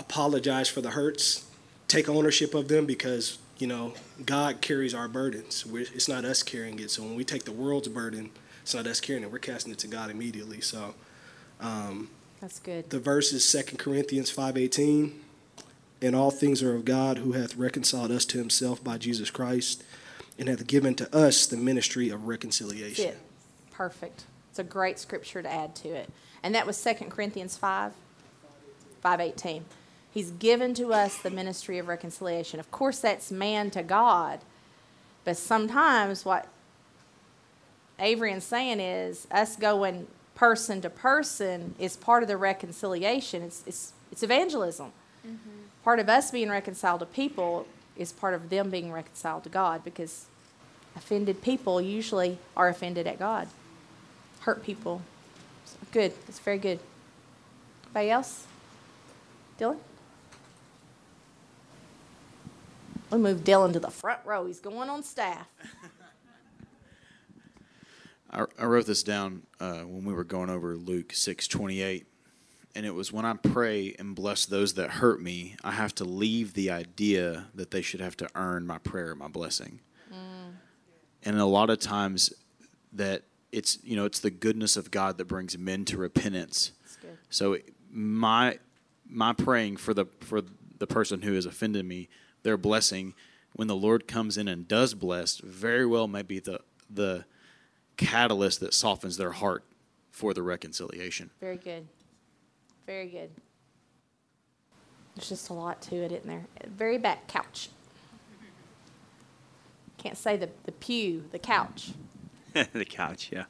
apologize 0.00 0.68
for 0.68 0.80
the 0.80 0.90
hurts, 0.90 1.44
take 1.86 2.08
ownership 2.08 2.54
of 2.54 2.68
them 2.68 2.86
because, 2.86 3.38
you 3.58 3.66
know, 3.66 3.92
God 4.24 4.60
carries 4.60 4.94
our 4.94 5.06
burdens. 5.06 5.64
We're, 5.64 5.82
it's 5.82 6.08
not 6.08 6.24
us 6.24 6.42
carrying 6.42 6.78
it. 6.80 6.90
So 6.90 7.02
when 7.02 7.14
we 7.14 7.22
take 7.22 7.44
the 7.44 7.52
world's 7.52 7.88
burden, 7.88 8.30
it's 8.62 8.74
not 8.74 8.86
us 8.86 9.00
carrying 9.00 9.22
it. 9.22 9.30
We're 9.30 9.38
casting 9.38 9.72
it 9.72 9.78
to 9.80 9.86
God 9.86 10.10
immediately. 10.10 10.60
So 10.60 10.94
um, 11.60 12.10
That's 12.40 12.58
good. 12.58 12.90
the 12.90 12.98
verse 12.98 13.32
is 13.32 13.50
2 13.50 13.76
Corinthians 13.76 14.34
5.18. 14.34 15.12
And 16.02 16.16
all 16.16 16.30
things 16.30 16.62
are 16.62 16.74
of 16.74 16.86
God 16.86 17.18
who 17.18 17.32
hath 17.32 17.56
reconciled 17.56 18.10
us 18.10 18.24
to 18.26 18.38
himself 18.38 18.82
by 18.82 18.96
Jesus 18.96 19.30
Christ 19.30 19.84
and 20.38 20.48
hath 20.48 20.66
given 20.66 20.94
to 20.94 21.14
us 21.14 21.46
the 21.46 21.58
ministry 21.58 22.08
of 22.08 22.26
reconciliation. 22.26 23.16
Perfect. 23.70 24.24
It's 24.48 24.58
a 24.58 24.64
great 24.64 24.98
scripture 24.98 25.42
to 25.42 25.52
add 25.52 25.74
to 25.76 25.88
it. 25.88 26.08
And 26.42 26.54
that 26.54 26.66
was 26.66 26.82
2 26.82 26.94
Corinthians 27.10 27.58
5, 27.58 27.92
518. 29.02 29.66
He's 30.12 30.30
given 30.32 30.74
to 30.74 30.92
us 30.92 31.18
the 31.18 31.30
ministry 31.30 31.78
of 31.78 31.88
reconciliation. 31.88 32.58
Of 32.58 32.70
course, 32.70 32.98
that's 32.98 33.30
man 33.30 33.70
to 33.70 33.82
God. 33.82 34.40
But 35.24 35.36
sometimes 35.36 36.24
what 36.24 36.48
Avery 37.98 38.32
is 38.32 38.44
saying 38.44 38.80
is 38.80 39.26
us 39.30 39.56
going 39.56 40.08
person 40.34 40.80
to 40.80 40.90
person 40.90 41.74
is 41.78 41.96
part 41.96 42.22
of 42.22 42.28
the 42.28 42.36
reconciliation. 42.36 43.42
It's, 43.42 43.62
it's, 43.66 43.92
it's 44.10 44.22
evangelism. 44.22 44.92
Mm-hmm. 45.26 45.50
Part 45.84 45.98
of 45.98 46.08
us 46.08 46.30
being 46.30 46.48
reconciled 46.48 47.00
to 47.00 47.06
people 47.06 47.66
is 47.96 48.10
part 48.12 48.34
of 48.34 48.48
them 48.48 48.70
being 48.70 48.90
reconciled 48.90 49.44
to 49.44 49.48
God 49.50 49.84
because 49.84 50.26
offended 50.96 51.42
people 51.42 51.80
usually 51.80 52.38
are 52.56 52.68
offended 52.68 53.06
at 53.06 53.18
God. 53.18 53.48
Hurt 54.40 54.62
people. 54.64 55.02
Good. 55.92 56.14
That's 56.26 56.38
very 56.38 56.58
good. 56.58 56.80
Anybody 57.84 58.10
else? 58.10 58.46
Dylan? 59.58 59.76
We 63.10 63.18
move 63.18 63.42
Dylan 63.44 63.72
to 63.72 63.80
the 63.80 63.90
front 63.90 64.20
row. 64.24 64.46
He's 64.46 64.60
going 64.60 64.88
on 64.88 65.02
staff. 65.02 65.48
I, 68.30 68.44
I 68.58 68.64
wrote 68.64 68.86
this 68.86 69.02
down 69.02 69.42
uh, 69.58 69.80
when 69.80 70.04
we 70.04 70.14
were 70.14 70.24
going 70.24 70.50
over 70.50 70.76
Luke 70.76 71.12
six 71.12 71.48
twenty 71.48 71.82
eight, 71.82 72.06
and 72.76 72.86
it 72.86 72.94
was 72.94 73.12
when 73.12 73.24
I 73.24 73.34
pray 73.34 73.94
and 73.98 74.14
bless 74.14 74.46
those 74.46 74.74
that 74.74 74.90
hurt 74.90 75.20
me, 75.20 75.56
I 75.64 75.72
have 75.72 75.94
to 75.96 76.04
leave 76.04 76.54
the 76.54 76.70
idea 76.70 77.46
that 77.54 77.72
they 77.72 77.82
should 77.82 78.00
have 78.00 78.16
to 78.18 78.28
earn 78.36 78.66
my 78.66 78.78
prayer, 78.78 79.14
my 79.16 79.28
blessing. 79.28 79.80
And 81.22 81.38
a 81.38 81.44
lot 81.44 81.68
of 81.68 81.80
times, 81.80 82.32
that 82.92 83.22
it's 83.52 83.78
you 83.82 83.96
know 83.96 84.04
it's 84.04 84.20
the 84.20 84.30
goodness 84.30 84.76
of 84.76 84.90
God 84.92 85.18
that 85.18 85.24
brings 85.26 85.58
men 85.58 85.84
to 85.86 85.96
repentance. 85.98 86.72
So 87.28 87.58
my 87.90 88.58
my 89.08 89.32
praying 89.32 89.78
for 89.78 89.92
the 89.92 90.06
for 90.20 90.40
the 90.78 90.86
person 90.86 91.22
who 91.22 91.34
has 91.34 91.46
offended 91.46 91.84
me, 91.84 92.08
their 92.42 92.56
blessing, 92.56 93.14
when 93.54 93.68
the 93.68 93.76
Lord 93.76 94.06
comes 94.06 94.36
in 94.36 94.48
and 94.48 94.66
does 94.66 94.94
bless, 94.94 95.38
very 95.38 95.86
well 95.86 96.08
may 96.08 96.22
be 96.22 96.38
the 96.38 96.60
the 96.88 97.24
catalyst 97.96 98.60
that 98.60 98.74
softens 98.74 99.16
their 99.16 99.32
heart 99.32 99.64
for 100.10 100.34
the 100.34 100.42
reconciliation. 100.42 101.30
Very 101.40 101.56
good. 101.56 101.86
Very 102.86 103.08
good. 103.08 103.30
There's 105.14 105.28
just 105.28 105.50
a 105.50 105.52
lot 105.52 105.82
to 105.82 105.96
it, 105.96 106.12
isn't 106.12 106.26
there? 106.26 106.46
Very 106.66 106.98
back 106.98 107.28
couch. 107.28 107.68
Can't 109.98 110.16
say 110.16 110.36
the, 110.36 110.48
the 110.64 110.72
pew, 110.72 111.24
the 111.30 111.38
couch. 111.38 111.90
the 112.72 112.84
couch, 112.84 113.28
yeah. 113.30 113.44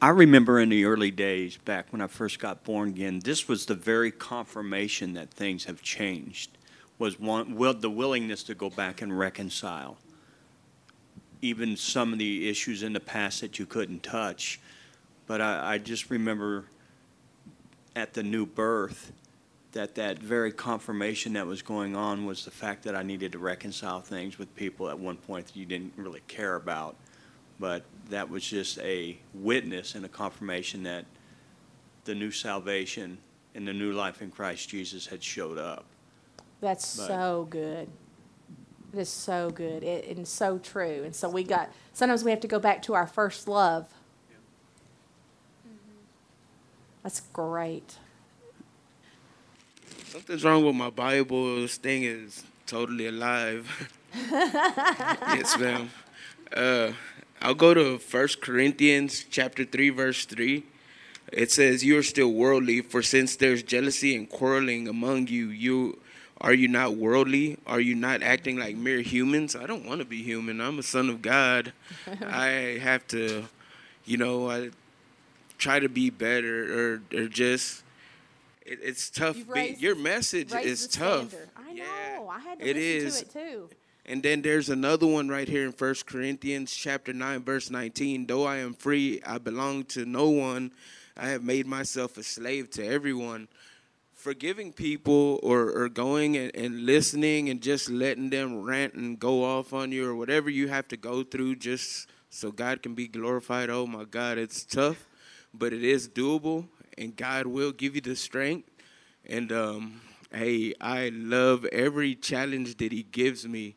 I 0.00 0.10
remember 0.10 0.60
in 0.60 0.68
the 0.68 0.84
early 0.84 1.10
days, 1.10 1.56
back 1.56 1.86
when 1.90 2.00
I 2.00 2.06
first 2.06 2.38
got 2.38 2.62
born 2.62 2.90
again, 2.90 3.20
this 3.24 3.48
was 3.48 3.66
the 3.66 3.74
very 3.74 4.10
confirmation 4.10 5.14
that 5.14 5.30
things 5.30 5.64
have 5.64 5.82
changed. 5.82 6.56
Was 6.98 7.18
one 7.18 7.56
will 7.56 7.74
the 7.74 7.90
willingness 7.90 8.42
to 8.44 8.54
go 8.54 8.70
back 8.70 9.02
and 9.02 9.18
reconcile. 9.18 9.96
Even 11.42 11.76
some 11.76 12.12
of 12.12 12.18
the 12.18 12.48
issues 12.48 12.82
in 12.82 12.92
the 12.92 13.00
past 13.00 13.40
that 13.40 13.58
you 13.58 13.66
couldn't 13.66 14.02
touch, 14.02 14.60
but 15.26 15.40
I, 15.40 15.74
I 15.74 15.78
just 15.78 16.08
remember 16.08 16.64
at 17.94 18.14
the 18.14 18.22
new 18.22 18.46
birth 18.46 19.12
that 19.72 19.96
that 19.96 20.18
very 20.20 20.52
confirmation 20.52 21.32
that 21.32 21.46
was 21.46 21.60
going 21.60 21.96
on 21.96 22.24
was 22.26 22.44
the 22.44 22.50
fact 22.50 22.84
that 22.84 22.94
I 22.94 23.02
needed 23.02 23.32
to 23.32 23.38
reconcile 23.38 24.00
things 24.00 24.38
with 24.38 24.54
people 24.54 24.88
at 24.88 24.98
one 24.98 25.16
point 25.16 25.48
that 25.48 25.56
you 25.56 25.66
didn't 25.66 25.94
really 25.96 26.22
care 26.28 26.54
about 26.54 26.96
but 27.58 27.84
that 28.10 28.28
was 28.28 28.44
just 28.44 28.78
a 28.80 29.16
witness 29.32 29.94
and 29.94 30.04
a 30.04 30.08
confirmation 30.08 30.82
that 30.84 31.04
the 32.04 32.14
new 32.14 32.30
salvation 32.30 33.18
and 33.54 33.66
the 33.66 33.72
new 33.72 33.92
life 33.92 34.20
in 34.22 34.30
Christ 34.30 34.68
Jesus 34.68 35.06
had 35.06 35.22
showed 35.22 35.58
up. 35.58 35.84
That's 36.64 36.96
But- 36.96 37.06
so 37.08 37.46
good. 37.50 37.88
It 38.94 38.98
is 38.98 39.10
so 39.10 39.50
good 39.50 39.82
it, 39.82 40.16
and 40.16 40.26
so 40.26 40.56
true. 40.58 41.02
And 41.04 41.14
so 41.14 41.28
we 41.28 41.44
got, 41.44 41.70
sometimes 41.92 42.24
we 42.24 42.30
have 42.30 42.40
to 42.40 42.48
go 42.48 42.58
back 42.58 42.80
to 42.82 42.94
our 42.94 43.06
first 43.06 43.46
love. 43.46 43.86
That's 47.02 47.20
great. 47.34 47.98
Something's 50.06 50.42
wrong 50.42 50.64
with 50.64 50.74
my 50.74 50.88
Bible. 50.88 51.60
This 51.60 51.76
thing 51.76 52.04
is 52.04 52.44
totally 52.66 53.08
alive. 53.08 53.90
yes, 54.30 55.58
ma'am. 55.58 55.90
Uh, 56.56 56.92
I'll 57.42 57.54
go 57.54 57.74
to 57.74 57.98
First 57.98 58.40
Corinthians 58.40 59.26
chapter 59.28 59.66
3, 59.66 59.90
verse 59.90 60.24
3. 60.24 60.64
It 61.30 61.50
says, 61.50 61.84
You 61.84 61.98
are 61.98 62.02
still 62.02 62.32
worldly, 62.32 62.80
for 62.80 63.02
since 63.02 63.36
there's 63.36 63.62
jealousy 63.62 64.16
and 64.16 64.30
quarreling 64.30 64.88
among 64.88 65.26
you, 65.26 65.48
you 65.48 65.98
are 66.44 66.52
you 66.52 66.68
not 66.68 66.96
worldly? 66.96 67.56
Are 67.66 67.80
you 67.80 67.94
not 67.94 68.22
acting 68.22 68.58
like 68.58 68.76
mere 68.76 69.00
humans? 69.00 69.56
I 69.56 69.64
don't 69.66 69.86
want 69.86 70.00
to 70.00 70.04
be 70.04 70.22
human. 70.22 70.60
I'm 70.60 70.78
a 70.78 70.82
son 70.82 71.08
of 71.08 71.22
God. 71.22 71.72
I 72.26 72.78
have 72.82 73.06
to, 73.08 73.44
you 74.04 74.18
know, 74.18 74.50
I 74.50 74.68
try 75.56 75.78
to 75.78 75.88
be 75.88 76.10
better 76.10 76.96
or, 76.96 77.02
or 77.16 77.28
just 77.28 77.82
it, 78.66 78.78
it's 78.82 79.08
tough. 79.08 79.36
Be, 79.36 79.44
raised- 79.48 79.80
your 79.80 79.94
message 79.94 80.52
is 80.52 80.86
tough. 80.86 81.30
standard. 81.30 81.48
I 81.56 81.72
Yeah, 81.72 81.84
know. 82.18 82.28
I 82.28 82.38
had 82.40 82.58
to 82.60 82.68
it 82.68 82.76
listen 82.76 83.06
is. 83.06 83.22
to 83.22 83.24
it 83.24 83.32
too. 83.50 83.68
And 84.04 84.22
then 84.22 84.42
there's 84.42 84.68
another 84.68 85.06
one 85.06 85.30
right 85.30 85.48
here 85.48 85.64
in 85.64 85.72
First 85.72 86.04
Corinthians 86.04 86.74
chapter 86.74 87.14
9 87.14 87.42
verse 87.42 87.70
19. 87.70 88.26
Though 88.26 88.44
I 88.44 88.56
am 88.58 88.74
free, 88.74 89.22
I 89.24 89.38
belong 89.38 89.84
to 89.84 90.04
no 90.04 90.28
one. 90.28 90.72
I 91.16 91.28
have 91.28 91.42
made 91.42 91.66
myself 91.66 92.18
a 92.18 92.22
slave 92.22 92.68
to 92.72 92.86
everyone. 92.86 93.48
Forgiving 94.24 94.72
people 94.72 95.38
or, 95.42 95.70
or 95.70 95.90
going 95.90 96.34
and, 96.38 96.50
and 96.56 96.86
listening 96.86 97.50
and 97.50 97.60
just 97.60 97.90
letting 97.90 98.30
them 98.30 98.62
rant 98.62 98.94
and 98.94 99.18
go 99.18 99.44
off 99.44 99.74
on 99.74 99.92
you 99.92 100.08
or 100.08 100.16
whatever 100.16 100.48
you 100.48 100.66
have 100.68 100.88
to 100.88 100.96
go 100.96 101.22
through 101.22 101.56
just 101.56 102.08
so 102.30 102.50
God 102.50 102.82
can 102.82 102.94
be 102.94 103.06
glorified. 103.06 103.68
Oh 103.68 103.86
my 103.86 104.04
God, 104.04 104.38
it's 104.38 104.64
tough, 104.64 105.06
but 105.52 105.74
it 105.74 105.84
is 105.84 106.08
doable 106.08 106.66
and 106.96 107.14
God 107.14 107.46
will 107.46 107.70
give 107.70 107.96
you 107.96 108.00
the 108.00 108.16
strength. 108.16 108.70
And 109.26 109.52
um, 109.52 110.00
hey, 110.32 110.72
I 110.80 111.10
love 111.10 111.66
every 111.66 112.14
challenge 112.14 112.78
that 112.78 112.92
He 112.92 113.02
gives 113.02 113.46
me 113.46 113.76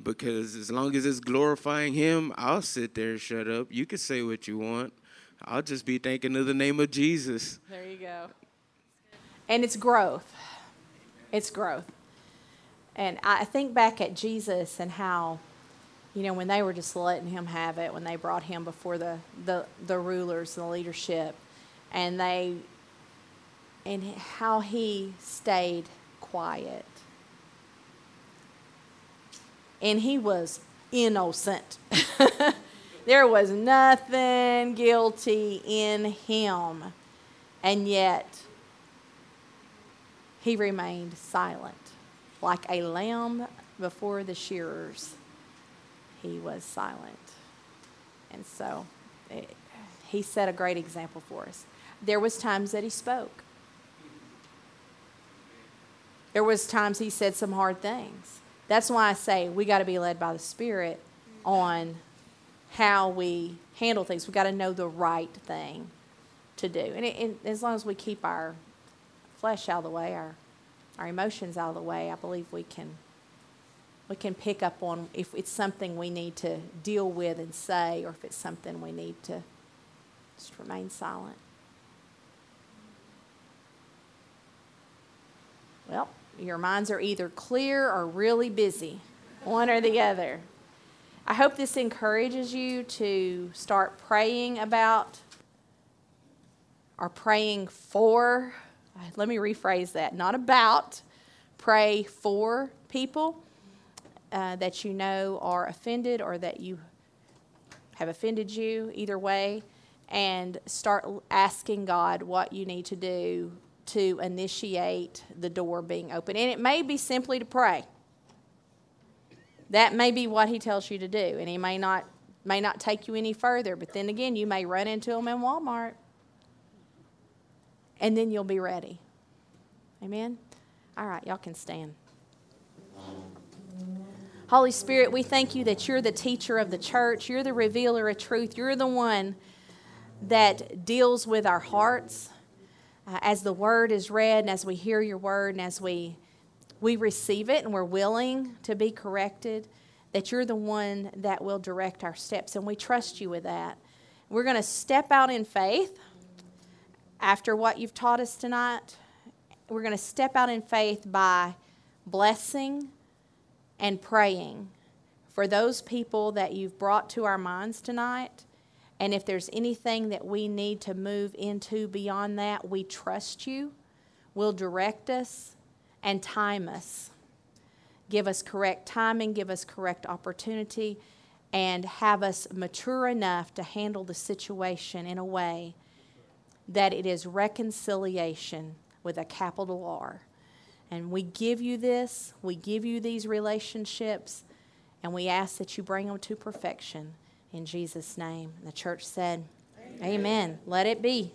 because 0.00 0.54
as 0.54 0.70
long 0.70 0.94
as 0.94 1.04
it's 1.04 1.18
glorifying 1.18 1.94
Him, 1.94 2.32
I'll 2.36 2.62
sit 2.62 2.94
there 2.94 3.10
and 3.10 3.20
shut 3.20 3.48
up. 3.48 3.66
You 3.72 3.86
can 3.86 3.98
say 3.98 4.22
what 4.22 4.46
you 4.46 4.56
want. 4.56 4.92
I'll 5.44 5.62
just 5.62 5.84
be 5.84 5.98
thinking 5.98 6.36
of 6.36 6.46
the 6.46 6.54
name 6.54 6.78
of 6.78 6.92
Jesus. 6.92 7.58
There 7.68 7.84
you 7.84 7.96
go. 7.96 8.30
And 9.50 9.64
it's 9.64 9.74
growth. 9.74 10.32
It's 11.32 11.50
growth. 11.50 11.90
And 12.94 13.18
I 13.24 13.44
think 13.44 13.74
back 13.74 14.00
at 14.00 14.14
Jesus 14.14 14.78
and 14.78 14.92
how, 14.92 15.40
you 16.14 16.22
know, 16.22 16.32
when 16.32 16.46
they 16.46 16.62
were 16.62 16.72
just 16.72 16.94
letting 16.94 17.30
him 17.30 17.46
have 17.46 17.76
it, 17.76 17.92
when 17.92 18.04
they 18.04 18.14
brought 18.14 18.44
him 18.44 18.62
before 18.62 18.96
the, 18.96 19.18
the, 19.44 19.66
the 19.84 19.98
rulers 19.98 20.56
and 20.56 20.66
the 20.66 20.70
leadership, 20.70 21.34
and 21.90 22.20
they, 22.20 22.58
and 23.84 24.04
how 24.14 24.60
he 24.60 25.14
stayed 25.18 25.86
quiet. 26.20 26.86
And 29.82 30.00
he 30.00 30.16
was 30.16 30.60
innocent. 30.92 31.78
there 33.04 33.26
was 33.26 33.50
nothing 33.50 34.74
guilty 34.74 35.60
in 35.66 36.04
him. 36.04 36.92
And 37.64 37.88
yet, 37.88 38.42
he 40.40 40.56
remained 40.56 41.16
silent. 41.16 41.74
Like 42.42 42.64
a 42.68 42.82
lamb 42.82 43.46
before 43.78 44.24
the 44.24 44.34
shearers, 44.34 45.14
he 46.22 46.38
was 46.38 46.64
silent. 46.64 47.18
And 48.30 48.46
so, 48.46 48.86
it, 49.30 49.50
he 50.08 50.22
set 50.22 50.48
a 50.48 50.52
great 50.52 50.76
example 50.76 51.22
for 51.28 51.44
us. 51.44 51.64
There 52.02 52.18
was 52.18 52.38
times 52.38 52.72
that 52.72 52.82
he 52.82 52.90
spoke. 52.90 53.42
There 56.32 56.44
was 56.44 56.66
times 56.66 56.98
he 56.98 57.10
said 57.10 57.34
some 57.34 57.52
hard 57.52 57.82
things. 57.82 58.40
That's 58.68 58.90
why 58.90 59.08
I 59.08 59.12
say 59.14 59.48
we 59.48 59.64
got 59.64 59.78
to 59.78 59.84
be 59.84 59.98
led 59.98 60.18
by 60.18 60.32
the 60.32 60.38
Spirit 60.38 61.00
on 61.44 61.96
how 62.72 63.08
we 63.08 63.56
handle 63.76 64.04
things. 64.04 64.26
We 64.26 64.32
got 64.32 64.44
to 64.44 64.52
know 64.52 64.72
the 64.72 64.88
right 64.88 65.32
thing 65.32 65.90
to 66.58 66.68
do. 66.68 66.78
And, 66.78 67.04
it, 67.04 67.16
and 67.18 67.38
as 67.44 67.62
long 67.62 67.74
as 67.74 67.84
we 67.84 67.94
keep 67.94 68.24
our 68.24 68.54
flesh 69.40 69.68
out 69.68 69.78
of 69.78 69.84
the 69.84 69.90
way, 69.90 70.14
our 70.14 70.34
our 70.98 71.08
emotions 71.08 71.56
out 71.56 71.70
of 71.70 71.74
the 71.74 71.82
way, 71.82 72.10
I 72.10 72.14
believe 72.14 72.46
we 72.52 72.62
can 72.62 72.96
we 74.08 74.16
can 74.16 74.34
pick 74.34 74.62
up 74.62 74.82
on 74.82 75.08
if 75.14 75.34
it's 75.34 75.50
something 75.50 75.96
we 75.96 76.10
need 76.10 76.36
to 76.36 76.58
deal 76.82 77.10
with 77.10 77.38
and 77.38 77.54
say, 77.54 78.04
or 78.04 78.10
if 78.10 78.24
it's 78.24 78.36
something 78.36 78.80
we 78.80 78.92
need 78.92 79.22
to 79.22 79.42
just 80.36 80.58
remain 80.58 80.90
silent. 80.90 81.36
Well, 85.88 86.08
your 86.38 86.58
minds 86.58 86.90
are 86.90 87.00
either 87.00 87.28
clear 87.30 87.90
or 87.90 88.06
really 88.06 88.50
busy, 88.50 89.00
one 89.44 89.70
or 89.70 89.80
the 89.80 90.00
other. 90.00 90.40
I 91.26 91.34
hope 91.34 91.56
this 91.56 91.76
encourages 91.76 92.52
you 92.52 92.82
to 92.82 93.50
start 93.54 93.98
praying 93.98 94.58
about 94.58 95.18
or 96.98 97.08
praying 97.08 97.68
for. 97.68 98.52
Let 99.16 99.28
me 99.28 99.36
rephrase 99.36 99.92
that 99.92 100.14
not 100.14 100.34
about, 100.34 101.02
pray 101.58 102.02
for 102.02 102.70
people 102.88 103.42
uh, 104.32 104.56
that 104.56 104.84
you 104.84 104.92
know 104.92 105.38
are 105.42 105.66
offended 105.66 106.20
or 106.20 106.38
that 106.38 106.60
you 106.60 106.78
have 107.96 108.08
offended 108.08 108.50
you, 108.50 108.90
either 108.94 109.18
way, 109.18 109.62
and 110.08 110.58
start 110.66 111.06
asking 111.30 111.84
God 111.84 112.22
what 112.22 112.52
you 112.52 112.64
need 112.64 112.86
to 112.86 112.96
do 112.96 113.52
to 113.86 114.20
initiate 114.22 115.24
the 115.38 115.50
door 115.50 115.82
being 115.82 116.12
open. 116.12 116.36
And 116.36 116.50
it 116.50 116.58
may 116.58 116.82
be 116.82 116.96
simply 116.96 117.38
to 117.38 117.44
pray. 117.44 117.84
That 119.70 119.94
may 119.94 120.10
be 120.10 120.26
what 120.26 120.48
he 120.48 120.58
tells 120.58 120.90
you 120.90 120.98
to 120.98 121.08
do, 121.08 121.18
and 121.18 121.48
he 121.48 121.58
may 121.58 121.78
not 121.78 122.04
may 122.44 122.60
not 122.60 122.80
take 122.80 123.06
you 123.06 123.14
any 123.14 123.32
further. 123.32 123.76
But 123.76 123.92
then 123.92 124.08
again, 124.08 124.34
you 124.34 124.46
may 124.46 124.64
run 124.64 124.88
into 124.88 125.14
him 125.14 125.28
in 125.28 125.38
Walmart, 125.38 125.94
and 128.00 128.16
then 128.16 128.30
you'll 128.30 128.44
be 128.44 128.58
ready. 128.58 128.98
Amen. 130.02 130.38
All 130.96 131.06
right, 131.06 131.24
y'all 131.26 131.36
can 131.36 131.54
stand. 131.54 131.94
Holy 134.48 134.72
Spirit, 134.72 135.12
we 135.12 135.22
thank 135.22 135.54
you 135.54 135.62
that 135.64 135.86
you're 135.86 136.02
the 136.02 136.10
teacher 136.10 136.58
of 136.58 136.70
the 136.70 136.78
church. 136.78 137.28
You're 137.28 137.44
the 137.44 137.52
revealer 137.52 138.08
of 138.08 138.18
truth. 138.18 138.56
You're 138.56 138.74
the 138.74 138.86
one 138.86 139.36
that 140.22 140.84
deals 140.84 141.26
with 141.26 141.46
our 141.46 141.60
hearts. 141.60 142.30
Uh, 143.06 143.18
as 143.22 143.42
the 143.42 143.52
word 143.52 143.92
is 143.92 144.10
read 144.10 144.40
and 144.40 144.50
as 144.50 144.64
we 144.64 144.74
hear 144.74 145.00
your 145.00 145.18
word 145.18 145.54
and 145.54 145.60
as 145.60 145.80
we 145.80 146.16
we 146.80 146.96
receive 146.96 147.48
it 147.50 147.64
and 147.64 147.72
we're 147.72 147.84
willing 147.84 148.56
to 148.62 148.74
be 148.74 148.90
corrected, 148.90 149.68
that 150.12 150.32
you're 150.32 150.44
the 150.44 150.54
one 150.54 151.10
that 151.16 151.42
will 151.42 151.58
direct 151.58 152.02
our 152.02 152.14
steps. 152.14 152.56
And 152.56 152.66
we 152.66 152.74
trust 152.74 153.20
you 153.20 153.30
with 153.30 153.44
that. 153.44 153.78
We're 154.28 154.44
going 154.44 154.56
to 154.56 154.62
step 154.62 155.12
out 155.12 155.30
in 155.30 155.44
faith 155.44 155.98
after 157.20 157.54
what 157.54 157.78
you've 157.78 157.94
taught 157.94 158.20
us 158.20 158.36
tonight. 158.36 158.96
We're 159.68 159.82
going 159.82 159.92
to 159.92 159.98
step 159.98 160.34
out 160.34 160.48
in 160.48 160.62
faith 160.62 161.04
by 161.06 161.54
blessing 162.06 162.88
and 163.78 164.00
praying 164.00 164.68
for 165.32 165.46
those 165.46 165.82
people 165.82 166.32
that 166.32 166.52
you've 166.52 166.78
brought 166.78 167.08
to 167.10 167.24
our 167.24 167.38
minds 167.38 167.80
tonight. 167.80 168.44
And 168.98 169.14
if 169.14 169.24
there's 169.24 169.48
anything 169.52 170.08
that 170.10 170.24
we 170.24 170.48
need 170.48 170.80
to 170.82 170.94
move 170.94 171.34
into 171.38 171.88
beyond 171.88 172.38
that, 172.38 172.68
we 172.68 172.84
trust 172.84 173.46
you. 173.46 173.72
Will 174.34 174.52
direct 174.52 175.08
us 175.08 175.56
and 176.02 176.22
time 176.22 176.68
us. 176.68 177.10
Give 178.08 178.26
us 178.26 178.42
correct 178.42 178.86
timing, 178.86 179.32
give 179.32 179.50
us 179.50 179.64
correct 179.64 180.04
opportunity, 180.04 180.98
and 181.52 181.84
have 181.84 182.22
us 182.22 182.48
mature 182.52 183.06
enough 183.06 183.54
to 183.54 183.62
handle 183.62 184.04
the 184.04 184.14
situation 184.14 185.06
in 185.06 185.16
a 185.16 185.24
way 185.24 185.74
that 186.70 186.94
it 186.94 187.04
is 187.04 187.26
reconciliation 187.26 188.76
with 189.02 189.18
a 189.18 189.24
capital 189.24 189.84
R. 189.84 190.22
And 190.90 191.10
we 191.10 191.22
give 191.22 191.60
you 191.60 191.76
this, 191.76 192.32
we 192.42 192.56
give 192.56 192.84
you 192.84 193.00
these 193.00 193.26
relationships, 193.26 194.44
and 195.02 195.12
we 195.12 195.28
ask 195.28 195.58
that 195.58 195.76
you 195.76 195.84
bring 195.84 196.06
them 196.06 196.18
to 196.18 196.36
perfection 196.36 197.14
in 197.52 197.66
Jesus' 197.66 198.16
name. 198.16 198.52
The 198.64 198.72
church 198.72 199.06
said, 199.06 199.44
Amen. 199.98 200.14
Amen. 200.14 200.58
Let 200.66 200.86
it 200.86 201.02
be. 201.02 201.32